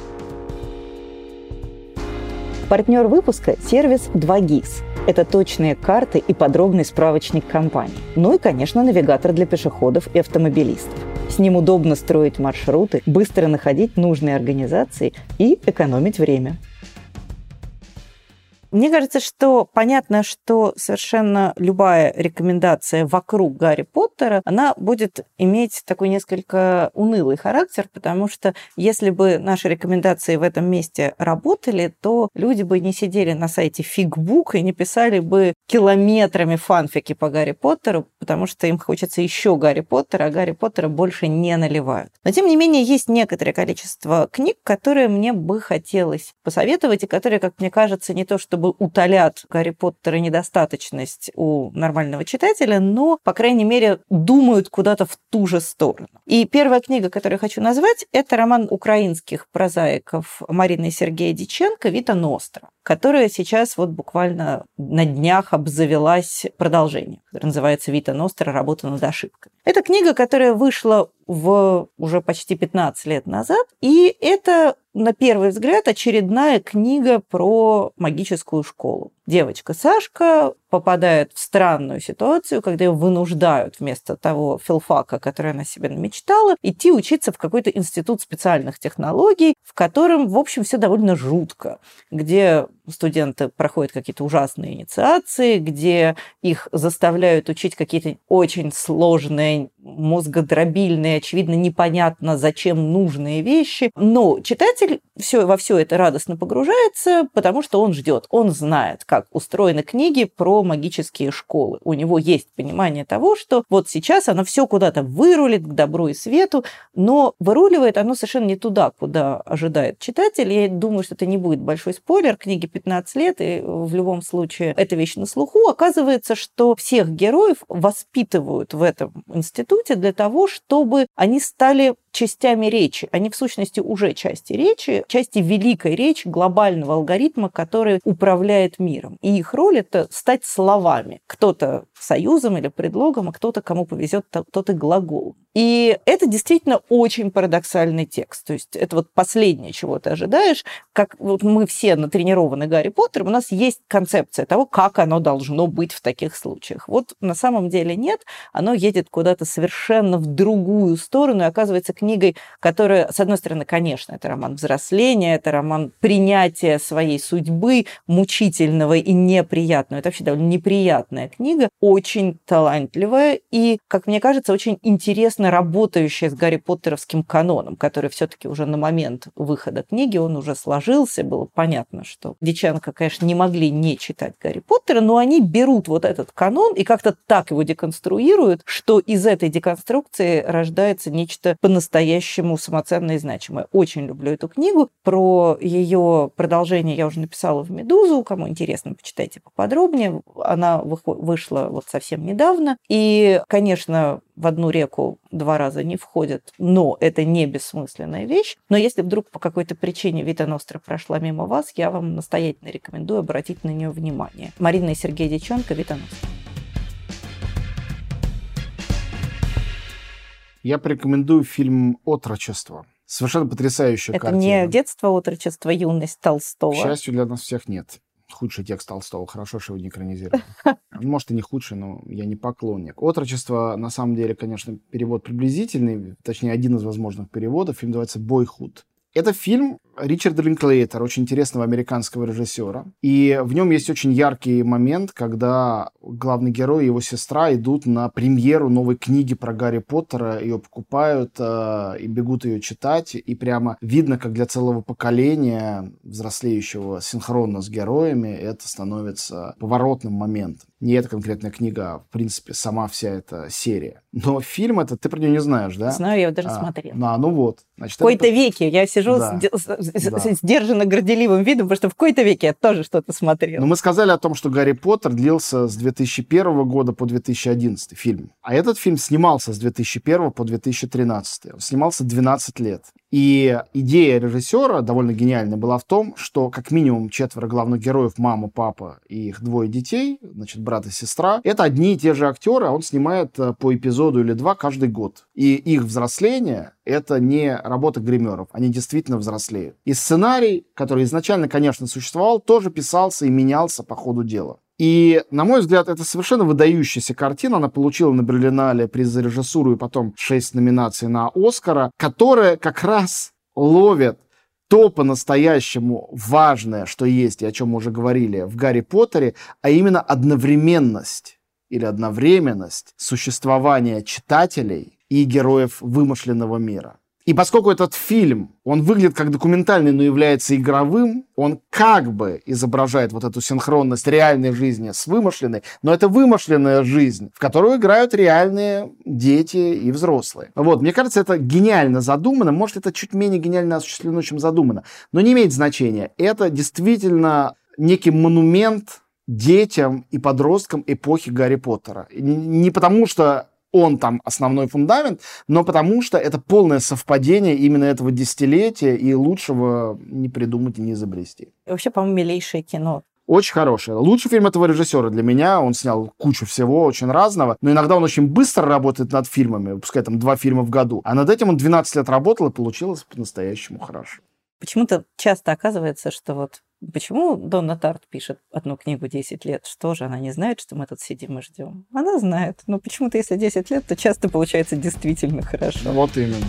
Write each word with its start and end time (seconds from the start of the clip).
Партнер 2.69 3.07
выпуска– 3.07 3.57
сервис 3.67 4.09
2GIS. 4.15 4.83
Это 5.07 5.25
точные 5.25 5.75
карты 5.75 6.19
и 6.19 6.35
подробный 6.35 6.85
справочник 6.85 7.47
компании. 7.47 7.97
Ну 8.15 8.35
и, 8.35 8.39
конечно, 8.39 8.83
навигатор 8.83 9.33
для 9.33 9.47
пешеходов 9.47 10.09
и 10.15 10.19
автомобилистов. 10.19 10.93
С 11.31 11.39
ним 11.39 11.57
удобно 11.57 11.95
строить 11.95 12.39
маршруты, 12.39 13.03
быстро 13.07 13.47
находить 13.47 13.97
нужные 13.97 14.37
организации 14.37 15.15
и 15.39 15.59
экономить 15.65 16.19
время. 16.19 16.59
Мне 18.71 18.91
кажется, 18.91 19.19
что 19.19 19.65
понятно, 19.65 20.23
что 20.23 20.75
совершенно 20.77 21.55
любая 21.57 22.13
рекомендация 22.15 23.07
вокруг 23.07 23.57
Гарри 23.57 23.83
Поттера, 23.83 24.43
она 24.45 24.75
будет 24.77 25.25
иметь 25.39 25.83
такой 25.87 26.11
несколько 26.11 26.91
унылый 26.93 27.39
характер, 27.39 27.89
потому 27.91 28.29
что 28.29 28.55
если 28.77 29.09
бы 29.09 29.39
наши 29.39 29.71
рекомендации 29.71 30.37
в 30.37 30.43
этом 30.43 30.67
месте 30.67 31.15
работали, 31.17 31.95
то 32.03 32.29
люди 32.35 32.63
бы 32.63 32.79
не 32.81 32.93
сидели 32.93 33.33
на 33.33 33.49
сайте 33.49 33.83
Фигбук 33.83 34.55
и 34.55 34.61
не 34.61 34.73
писали 34.73 35.21
бы 35.21 35.55
километрами 35.67 36.57
фанфики 36.57 37.15
по 37.15 37.31
Гарри 37.31 37.53
Поттеру, 37.53 38.07
потому 38.19 38.47
что 38.47 38.67
им 38.67 38.79
хочется 38.79 39.23
еще 39.23 39.57
Гарри 39.57 39.81
Поттера, 39.81 40.25
а 40.25 40.31
Гарри 40.31 40.53
Поттера 40.53 40.89
больше 40.89 41.27
не 41.27 41.57
наливают. 41.57 42.13
Но, 42.23 42.33
тем 42.33 42.47
не 42.47 42.57
менее, 42.57 42.83
есть 42.83 43.09
некоторое 43.09 43.55
количество 43.55 44.29
книг, 44.31 44.59
которые 44.63 45.09
мне 45.09 45.33
бы 45.33 45.59
хотелось 45.63 46.35
посоветовать, 46.45 47.05
и 47.05 47.07
которые, 47.07 47.41
как 47.41 47.55
мне 47.61 47.71
кажется, 47.71 48.13
не 48.13 48.27
то 48.27 48.37
чтобы 48.59 48.75
утолят 48.79 49.45
Гарри 49.49 49.71
Поттера 49.71 50.17
недостаточность 50.17 51.31
у 51.37 51.71
нормального 51.71 52.25
читателя, 52.25 52.81
но, 52.81 53.17
по 53.23 53.33
крайней 53.33 53.63
мере, 53.63 54.01
думают 54.11 54.69
куда-то 54.69 55.07
в 55.07 55.17
ту 55.31 55.47
же 55.47 55.61
сторону. 55.61 56.09
И 56.27 56.45
первая 56.45 56.81
книга, 56.81 57.09
которую 57.09 57.37
я 57.37 57.39
хочу 57.39 57.61
назвать, 57.61 58.07
это 58.11 58.37
роман 58.37 58.67
украинских 58.69 59.47
прозаиков 59.53 60.43
Марины 60.49 60.89
и 60.89 60.91
Сергея 60.91 61.33
Диченко 61.33 61.89
«Вита 61.89 62.15
Ностра», 62.15 62.71
которая 62.83 63.29
сейчас 63.29 63.77
вот 63.77 63.91
буквально 63.91 64.65
на 64.77 65.05
днях 65.05 65.53
обзавелась 65.53 66.47
продолжением, 66.57 67.21
которое 67.27 67.47
называется 67.49 67.93
«Вита 67.93 68.13
Ностра. 68.13 68.53
Работа 68.53 68.89
над 68.89 69.05
ошибками». 69.05 69.55
Это 69.65 69.83
книга, 69.83 70.15
которая 70.15 70.53
вышла 70.55 71.11
в 71.29 71.89
уже 71.99 72.21
почти 72.21 72.57
15 72.57 73.07
лет 73.07 73.27
назад, 73.27 73.65
и 73.81 74.17
это 74.21 74.77
на 74.95 75.13
первый 75.13 75.51
взгляд 75.51 75.87
очередная 75.87 76.59
книга 76.59 77.21
про 77.21 77.93
магическую 77.97 78.65
школу. 78.65 79.13
Девочка 79.29 79.75
Сашка 79.75 80.55
попадает 80.71 81.33
в 81.35 81.39
странную 81.39 82.01
ситуацию, 82.01 82.63
когда 82.63 82.87
ее 82.87 82.93
вынуждают 82.93 83.79
вместо 83.79 84.17
того 84.17 84.59
филфака, 84.59 85.19
который 85.19 85.53
она 85.53 85.65
себе 85.65 85.91
намечтала, 85.91 86.57
идти 86.63 86.91
учиться 86.91 87.31
в 87.31 87.37
какой-то 87.37 87.69
институт 87.69 88.23
специальных 88.23 88.79
технологий, 88.79 89.55
в 89.63 89.75
котором, 89.75 90.29
в 90.29 90.39
общем, 90.39 90.65
все 90.65 90.79
довольно 90.79 91.15
жутко, 91.15 91.79
где 92.11 92.67
студенты 92.89 93.49
проходят 93.49 93.93
какие-то 93.93 94.25
ужасные 94.25 94.75
инициации, 94.75 95.59
где 95.59 96.17
их 96.41 96.69
заставляют 96.73 97.51
учить 97.51 97.75
какие-то 97.75 98.17
очень 98.29 98.73
сложные, 98.73 99.69
мозгодробильные, 99.79 101.19
очевидно, 101.19 101.55
непонятно 101.55 102.39
зачем 102.39 102.93
нужные 102.93 103.43
вещи. 103.43 103.91
Но 103.95 104.41
читатель 104.41 105.01
все, 105.19 105.47
во 105.47 105.57
все 105.57 105.79
это 105.79 105.97
радостно 105.97 106.37
погружается, 106.37 107.29
потому 107.35 107.63
что 107.63 107.83
он 107.83 107.93
ждет, 107.93 108.27
он 108.31 108.51
знает, 108.51 109.05
как 109.05 109.18
устроены 109.33 109.83
книги 109.83 110.25
про 110.25 110.63
магические 110.63 111.31
школы. 111.31 111.79
У 111.85 111.93
него 111.95 112.19
есть 112.19 112.49
понимание 112.55 113.05
того, 113.05 113.37
что 113.37 113.65
вот 113.69 113.89
сейчас 113.89 114.29
оно 114.29 114.45
все 114.45 114.67
куда-то 114.67 115.03
вырулит 115.03 115.63
к 115.63 115.73
добру 115.73 116.09
и 116.09 116.15
свету, 116.15 116.65
но 116.95 117.35
выруливает 117.39 117.99
оно 117.99 118.15
совершенно 118.15 118.47
не 118.47 118.57
туда, 118.57 118.91
куда 118.91 119.39
ожидает 119.39 119.99
читатель. 119.99 120.53
Я 120.53 120.69
думаю, 120.69 121.03
что 121.03 121.15
это 121.15 121.27
не 121.27 121.37
будет 121.37 121.61
большой 121.61 121.95
спойлер. 121.95 122.37
Книги 122.37 122.67
15 122.67 123.17
лет, 123.17 123.37
и 123.41 123.61
в 123.63 123.95
любом 123.95 124.23
случае 124.23 124.75
эта 124.77 124.97
вещь 124.97 125.17
на 125.17 125.27
слуху. 125.27 125.69
Оказывается, 125.69 126.35
что 126.35 126.75
всех 126.77 127.11
героев 127.11 127.59
воспитывают 127.69 128.75
в 128.75 128.83
этом 128.83 129.25
институте 129.33 129.95
для 129.95 130.13
того, 130.13 130.47
чтобы 130.47 131.07
они 131.15 131.41
стали 131.41 131.95
частями 132.13 132.67
речи. 132.67 133.09
Они, 133.13 133.31
в 133.31 133.37
сущности, 133.37 133.81
уже 133.81 134.15
части 134.15 134.53
речи, 134.53 135.05
части 135.09 135.39
великой 135.39 135.95
речи, 135.95 136.29
глобального 136.29 136.95
алгоритма, 136.95 137.49
который 137.51 138.01
управляет 138.05 138.79
миром. 138.79 139.19
И 139.21 139.37
их 139.37 139.55
роль– 139.55 139.79
это 139.79 140.09
стать 140.11 140.45
словами. 140.45 141.21
Кто-то 141.27 141.85
союзом 141.99 142.57
или 142.57 142.69
предлогом, 142.69 143.29
а 143.29 143.33
кто-то, 143.33 143.63
кому 143.63 143.85
повезет, 143.85 144.27
тот 144.53 144.71
и 144.71 144.73
глагол. 144.73 145.37
И 145.55 145.99
это 146.05 146.27
действительно 146.27 146.81
очень 146.89 147.31
парадоксальный 147.31 148.07
текст. 148.07 148.47
То 148.47 148.53
есть 148.53 148.77
это 148.77 148.97
вот 148.97 149.11
последнее, 149.13 149.73
чего 149.73 149.99
ты 149.99 150.11
ожидаешь. 150.11 150.65
Как 150.93 151.17
вот 151.19 151.43
мы 151.43 151.67
все 151.67 151.97
натренированы 151.97 152.67
Гарри 152.67 152.91
Поттером, 152.91 153.29
у 153.29 153.31
нас 153.31 153.51
есть 153.51 153.81
концепция 153.89 154.47
того, 154.47 154.67
как 154.67 154.99
оно 154.99 155.21
должно 155.21 155.67
быть 155.67 155.93
в 155.93 156.01
таких 156.01 156.37
случаях. 156.37 156.87
Вот 156.89 157.15
на 157.21 157.35
самом 157.35 157.71
деле 157.71 157.97
нет. 157.97 158.21
Оно 158.53 158.75
едет 158.75 159.09
куда-то 159.11 159.45
совершенно 159.45 160.19
в 160.19 160.27
другую 160.27 160.97
сторону 160.97 161.43
и 161.43 161.47
оказывается 161.47 161.93
книгой, 161.93 162.37
которая, 162.61 163.11
с 163.11 163.19
одной 163.19 163.39
стороны, 163.39 163.65
конечно, 163.65 164.15
это 164.15 164.29
роман 164.29 164.57
взросления, 164.57 165.35
это 165.35 165.51
роман 165.51 165.93
принятия 166.01 166.79
своей 166.79 167.19
судьбы, 167.19 167.87
мучительного 168.07 168.97
и 168.97 169.13
неприятного. 169.13 170.01
Это 170.01 170.09
вообще 170.09 170.25
довольно 170.25 170.47
неприятная 170.47 171.29
книга, 171.29 171.69
очень 171.81 172.39
талантливая 172.47 173.41
и, 173.51 173.79
как 173.89 174.07
мне 174.07 174.21
кажется, 174.21 174.53
очень 174.53 174.79
интересно 175.39 175.51
работающая 175.51 176.31
с 176.31 176.35
Гарри 176.35 176.57
Поттеровским 176.57 177.23
каноном, 177.23 177.77
который 177.77 178.11
все-таки 178.11 178.49
уже 178.49 178.67
на 178.67 178.77
момент 178.77 179.29
выхода 179.37 179.83
книги, 179.83 180.19
он 180.19 180.37
уже 180.37 180.55
сложился, 180.55 181.23
было 181.23 181.47
понятно, 181.53 182.05
что 182.05 182.35
Диченко, 182.41 182.93
конечно, 182.93 183.25
не 183.27 183.35
могли 183.35 183.71
не 183.71 183.97
читать 183.97 184.35
Гарри 184.41 184.61
Поттера, 184.61 185.01
но 185.01 185.17
они 185.17 185.41
берут 185.41 185.89
вот 185.89 186.05
этот 186.05 186.33
канон 186.33 186.75
и 186.75 186.85
как-то 186.85 187.15
так 187.27 187.51
его 187.51 187.63
деконструируют, 187.63 188.63
что 188.65 188.99
из 188.99 189.27
этой 189.27 189.49
деконструкции 189.49 190.43
рождается 190.47 191.11
нечто 191.11 191.57
по-настоящему 191.61 192.59
самоценное 192.59 193.17
и 193.17 193.19
значимое. 193.19 193.67
Очень 193.73 194.07
люблю 194.07 194.33
эту 194.33 194.49
книгу. 194.49 194.91
Про 195.05 195.57
ее 195.61 196.31
продолжение 196.35 196.97
я 196.97 197.07
уже 197.07 197.21
написала 197.21 197.63
в 197.63 197.71
«Медузу». 197.71 198.25
Кому 198.25 198.49
интересно, 198.49 198.95
почитайте 198.95 199.41
поподробнее. 199.41 200.23
Она 200.43 200.83
вышла 200.83 201.69
вот 201.71 201.85
совсем 201.87 202.25
недавно. 202.25 202.77
И, 202.89 203.41
конечно, 203.49 204.21
в 204.39 204.47
одну 204.47 204.71
реку 204.71 205.19
два 205.33 205.59
раза 205.59 205.83
не 205.83 205.97
входят, 205.97 206.53
но 206.59 206.97
это 207.01 207.25
не 207.25 207.45
бессмысленная 207.47 208.25
вещь. 208.25 208.57
Но 208.69 208.77
если 208.77 209.03
вдруг 209.03 209.31
по 209.31 209.41
какой-то 209.41 209.75
причине 209.75 210.23
Вита 210.23 210.47
Ностра 210.47 210.79
прошла 210.79 211.19
мимо 211.19 211.47
вас, 211.47 211.73
я 211.75 211.91
вам 211.91 212.15
настоятельно 212.15 212.69
рекомендую 212.71 213.21
обратить 213.21 213.65
на 213.65 213.71
нее 213.71 213.91
внимание. 213.91 214.53
Марина 214.61 214.91
и 214.91 214.95
Сергей 214.95 215.29
Диченко, 215.29 215.75
Вита 215.75 215.97
Ностра. 215.97 216.29
Я 220.63 220.79
порекомендую 220.79 221.45
фильм 221.45 221.99
«Отрочество». 222.05 222.87
Совершенно 223.07 223.47
потрясающая 223.47 224.15
Это 224.15 224.27
картина. 224.27 224.41
не 224.41 224.69
детство, 224.69 225.09
отрочество, 225.09 225.71
юность 225.71 226.21
Толстого. 226.21 226.73
К 226.73 226.77
счастью, 226.77 227.15
для 227.15 227.25
нас 227.25 227.41
всех 227.41 227.67
нет 227.67 228.01
худший 228.39 228.65
текст 228.65 228.89
Толстого. 228.89 229.27
Хорошо, 229.27 229.59
что 229.59 229.75
его 229.75 229.83
не 229.83 229.89
экранизировали. 229.89 230.43
Может, 230.93 231.31
и 231.31 231.35
не 231.35 231.43
худший, 231.43 231.77
но 231.77 232.01
я 232.07 232.25
не 232.25 232.37
поклонник. 232.37 233.03
«Отрочество», 233.03 233.77
на 233.77 233.91
самом 233.91 234.15
деле, 234.15 234.35
конечно, 234.35 234.79
перевод 234.91 235.25
приблизительный, 235.25 236.15
точнее, 236.23 236.53
один 236.53 236.77
из 236.77 236.85
возможных 236.85 237.31
переводов. 237.31 237.79
Фильм 237.79 237.91
называется 237.91 238.21
«Бойхуд». 238.21 238.87
Это 239.15 239.33
фильм 239.33 239.79
Ричарда 240.01 240.43
Линклейтера, 240.43 241.03
очень 241.03 241.23
интересного 241.23 241.65
американского 241.65 242.25
режиссера. 242.25 242.85
И 243.03 243.41
в 243.43 243.53
нем 243.53 243.71
есть 243.71 243.91
очень 243.91 244.13
яркий 244.13 244.63
момент, 244.63 245.13
когда 245.13 245.91
главный 246.01 246.51
герой 246.51 246.85
и 246.85 246.87
его 246.87 247.01
сестра 247.01 247.53
идут 247.55 247.87
на 247.87 248.09
премьеру 248.09 248.69
новой 248.69 248.97
книги 248.97 249.35
про 249.35 249.53
Гарри 249.53 249.79
Поттера, 249.79 250.41
ее 250.41 250.59
покупают 250.59 251.35
э, 251.39 251.97
и 252.01 252.07
бегут 252.07 252.45
ее 252.45 252.61
читать. 252.61 253.15
И 253.15 253.35
прямо 253.35 253.77
видно, 253.81 254.19
как 254.19 254.33
для 254.33 254.47
целого 254.47 254.83
поколения 254.83 255.93
взрослеющего 256.03 257.01
синхронно 257.01 257.61
с 257.61 257.69
героями 257.69 258.29
это 258.29 258.69
становится 258.69 259.57
поворотным 259.59 260.13
моментом. 260.13 260.69
Не 260.81 260.93
эта 260.93 261.09
конкретная 261.09 261.51
книга, 261.51 261.95
а, 261.95 261.99
в 261.99 262.09
принципе, 262.11 262.55
сама 262.55 262.87
вся 262.87 263.11
эта 263.11 263.49
серия. 263.51 264.03
Но 264.13 264.41
фильм 264.41 264.79
этот, 264.79 265.01
ты 265.01 265.09
про 265.09 265.19
нее 265.19 265.31
не 265.31 265.41
знаешь, 265.41 265.77
да? 265.77 265.91
Знаю, 265.91 266.21
я 266.21 266.27
его 266.27 266.35
даже 266.35 266.49
а, 266.49 266.61
смотрела. 266.61 266.97
А, 267.03 267.19
ну 267.19 267.31
вот. 267.31 267.61
Значит, 267.77 267.97
в 267.97 267.99
какой-то 267.99 268.27
это... 268.27 268.35
веке 268.35 268.69
я 268.69 268.87
сижу 268.99 269.19
да. 269.19 269.39
с, 269.53 269.67
с, 269.67 270.11
да. 270.11 270.35
сдержанно 270.35 270.85
горделивым 270.85 271.43
видом, 271.43 271.69
потому 271.69 271.77
что 271.77 271.89
в 271.89 271.95
какой-то 271.95 272.23
веке 272.23 272.49
я 272.49 272.55
тоже 272.55 272.85
что-то 272.85 273.13
смотрела. 273.13 273.61
Но 273.61 273.67
мы 273.67 273.77
сказали 273.77 274.11
о 274.11 274.19
том, 274.19 274.35
что 274.35 274.51
«Гарри 274.51 274.73
Поттер» 274.73 275.13
длился 275.13 275.69
с 275.69 275.77
2001 275.77 276.69
года 276.69 276.93
по 276.93 277.07
2011 277.07 277.97
фильм. 277.97 278.31
А 278.43 278.55
этот 278.55 278.79
фильм 278.79 278.97
снимался 278.97 279.53
с 279.53 279.59
2001 279.59 280.33
по 280.33 280.45
2013. 280.45 281.55
Он 281.55 281.61
снимался 281.61 282.05
12 282.05 282.61
лет. 282.61 282.85
И 283.11 283.59
идея 283.73 284.21
режиссера, 284.21 284.83
довольно 284.83 285.13
гениальная, 285.13 285.57
была 285.57 285.79
в 285.79 285.85
том, 285.85 286.15
что 286.17 286.51
как 286.51 286.71
минимум 286.71 287.09
четверо 287.09 287.47
главных 287.47 287.81
героев, 287.81 288.19
мама, 288.19 288.49
папа 288.49 289.01
и 289.09 289.29
их 289.29 289.43
двое 289.43 289.69
детей, 289.69 290.19
значит, 290.23 290.63
брат 290.63 290.87
и 290.87 290.91
сестра, 290.91 291.41
это 291.45 291.63
одни 291.63 291.95
и 291.95 291.99
те 291.99 292.15
же 292.15 292.29
актеры, 292.29 292.67
а 292.67 292.71
он 292.71 292.83
снимает 292.83 293.39
э, 293.39 293.55
по 293.59 293.75
эпизоду 293.75 294.21
или 294.21 294.35
два 294.35 294.55
каждый 294.55 294.89
год. 294.89 295.27
И 295.35 295.55
их 295.55 295.83
взросление— 295.83 296.73
это 296.85 297.19
не 297.19 297.57
работа 297.57 298.01
гримеров, 298.01 298.49
они 298.53 298.69
действительно 298.69 299.17
взрослеют. 299.17 299.77
И 299.85 299.95
сценарий, 299.95 300.67
который 300.75 301.05
изначально, 301.05 301.49
конечно, 301.49 301.87
существовал, 301.87 302.41
тоже 302.41 302.71
писался 302.71 303.27
и 303.27 303.31
менялся 303.31 303.83
по 303.83 303.97
ходу 303.97 304.23
дела. 304.23 304.59
И, 304.79 305.25
на 305.31 305.45
мой 305.45 305.61
взгляд, 305.61 305.89
это 305.89 306.05
совершенно 306.05 306.45
выдающаяся 306.45 307.15
картина. 307.15 307.57
Она 307.57 307.69
получила 307.69 308.13
на 308.13 308.23
Берлинале 308.23 308.87
приз 308.87 309.09
за 309.09 309.23
режиссуру 309.23 309.73
и 309.73 309.77
потом 309.77 310.15
шесть 310.17 310.55
номинаций 310.55 311.09
на 311.09 311.31
Оскара, 311.35 311.91
которая 311.97 312.57
как 312.57 312.85
раз 312.85 313.33
ловит 313.57 314.19
то 314.69 314.91
по-настоящему 314.91 316.11
важное, 316.13 316.85
что 316.87 317.07
есть, 317.07 317.43
и 317.43 317.47
о 317.47 317.53
чем 317.53 317.69
мы 317.69 317.79
уже 317.79 317.91
говорили 317.91 318.43
в 318.43 318.55
Гарри 318.55 318.83
Поттере, 318.83 319.35
а 319.63 319.71
именно 319.71 320.01
одновременность 320.01 321.39
или 321.71 321.85
одновременность 321.85 322.95
существования 322.97 324.03
читателей 324.03 324.99
и 325.09 325.25
героев 325.25 325.79
вымышленного 325.81 326.59
мира. 326.59 326.98
И 327.29 327.35
поскольку 327.35 327.71
этот 327.71 327.93
фильм, 327.93 328.55
он 328.65 328.81
выглядит 328.81 329.15
как 329.15 329.31
документальный, 329.31 329.93
но 329.93 330.03
является 330.03 330.57
игровым, 330.57 331.27
он 331.37 331.61
как 331.69 332.11
бы 332.11 332.41
изображает 332.47 333.13
вот 333.13 333.23
эту 333.23 333.43
синхронность 333.43 334.07
реальной 334.07 334.53
жизни 334.53 334.93
с 334.95 335.07
вымышленной, 335.07 335.63
но 335.83 335.93
это 335.93 336.09
вымышленная 336.09 336.85
жизнь, 336.85 337.31
в 337.35 337.39
которую 337.39 337.77
играют 337.77 338.15
реальные 338.15 338.93
дети 339.05 339.59
и 339.59 339.93
взрослые. 339.93 340.53
Вот, 340.55 340.81
мне 340.81 340.95
кажется, 340.95 341.21
это 341.21 341.37
гениально 341.37 342.01
задумано, 342.01 342.51
может, 342.51 342.79
это 342.79 342.95
чуть 342.95 343.13
менее 343.13 343.39
гениально 343.39 343.77
осуществлено, 343.77 344.23
чем 344.23 344.39
задумано, 344.39 344.85
но 345.13 345.21
не 345.21 345.33
имеет 345.33 345.53
значения. 345.53 346.13
Это 346.17 346.49
действительно 346.49 347.57
некий 347.77 348.11
монумент 348.11 349.03
детям 349.27 350.07
и 350.11 350.17
подросткам 350.17 350.83
эпохи 350.87 351.29
Гарри 351.29 351.57
Поттера. 351.57 352.09
Не 352.11 352.71
потому, 352.71 353.07
что 353.07 353.49
он 353.73 353.99
там 353.99 354.21
основной 354.25 354.69
фундамент, 354.69 355.21
но 355.47 355.65
потому 355.65 356.03
что 356.03 356.19
это 356.19 356.41
полное 356.41 356.81
совпадение 356.81 357.57
именно 357.57 357.85
этого 357.85 358.11
десятилетия, 358.11 358.97
и 358.97 359.15
лучшего 359.15 359.99
не 360.05 360.29
придумать 360.29 360.79
и 360.79 360.83
не 360.83 360.93
изобрести. 360.93 361.49
И 361.67 361.71
вообще, 361.71 361.91
по-моему, 361.91 362.17
милейшее 362.17 362.63
кино. 362.63 363.03
Очень 363.29 363.53
хорошее. 363.53 363.99
Лучший 363.99 364.31
фильм 364.31 364.47
этого 364.47 364.65
режиссера 364.65 365.11
для 365.11 365.23
меня. 365.23 365.61
Он 365.61 365.75
снял 365.75 366.15
кучу 366.17 366.47
всего 366.47 366.85
очень 366.85 367.11
разного. 367.11 367.59
Но 367.61 367.71
иногда 367.71 367.95
он 367.97 368.03
очень 368.03 368.27
быстро 368.27 368.67
работает 368.67 369.13
над 369.13 369.27
фильмами, 369.27 369.73
выпускает 369.73 370.07
там 370.07 370.19
два 370.19 370.37
фильма 370.37 370.63
в 370.63 370.71
году. 370.71 371.03
А 371.05 371.15
над 371.15 371.29
этим 371.29 371.51
он 371.51 371.59
12 371.59 371.97
лет 371.97 372.09
работал, 372.09 372.47
и 372.47 372.51
получилось 372.51 373.05
по-настоящему 373.05 373.81
хорошо. 373.81 374.23
Почему-то 374.61 375.05
часто 375.19 375.53
оказывается, 375.53 376.11
что 376.11 376.35
вот 376.35 376.63
Почему 376.93 377.37
Донна 377.37 377.77
Тарт 377.77 378.07
пишет 378.09 378.39
одну 378.53 378.77
книгу 378.77 379.09
10 379.09 379.45
лет? 379.45 379.67
Что 379.67 379.95
же, 379.95 380.05
она 380.05 380.21
не 380.21 380.31
знает, 380.31 380.61
что 380.61 380.77
мы 380.77 380.87
тут 380.87 381.01
сидим 381.01 381.39
и 381.39 381.43
ждем? 381.43 381.87
Она 381.93 382.19
знает. 382.19 382.63
Но 382.67 382.79
почему-то, 382.79 383.19
если 383.19 383.37
10 383.37 383.71
лет, 383.71 383.85
то 383.87 383.97
часто 383.97 384.29
получается 384.29 384.77
действительно 384.77 385.43
хорошо. 385.43 385.93
Вот 385.93 386.17
именно. 386.17 386.47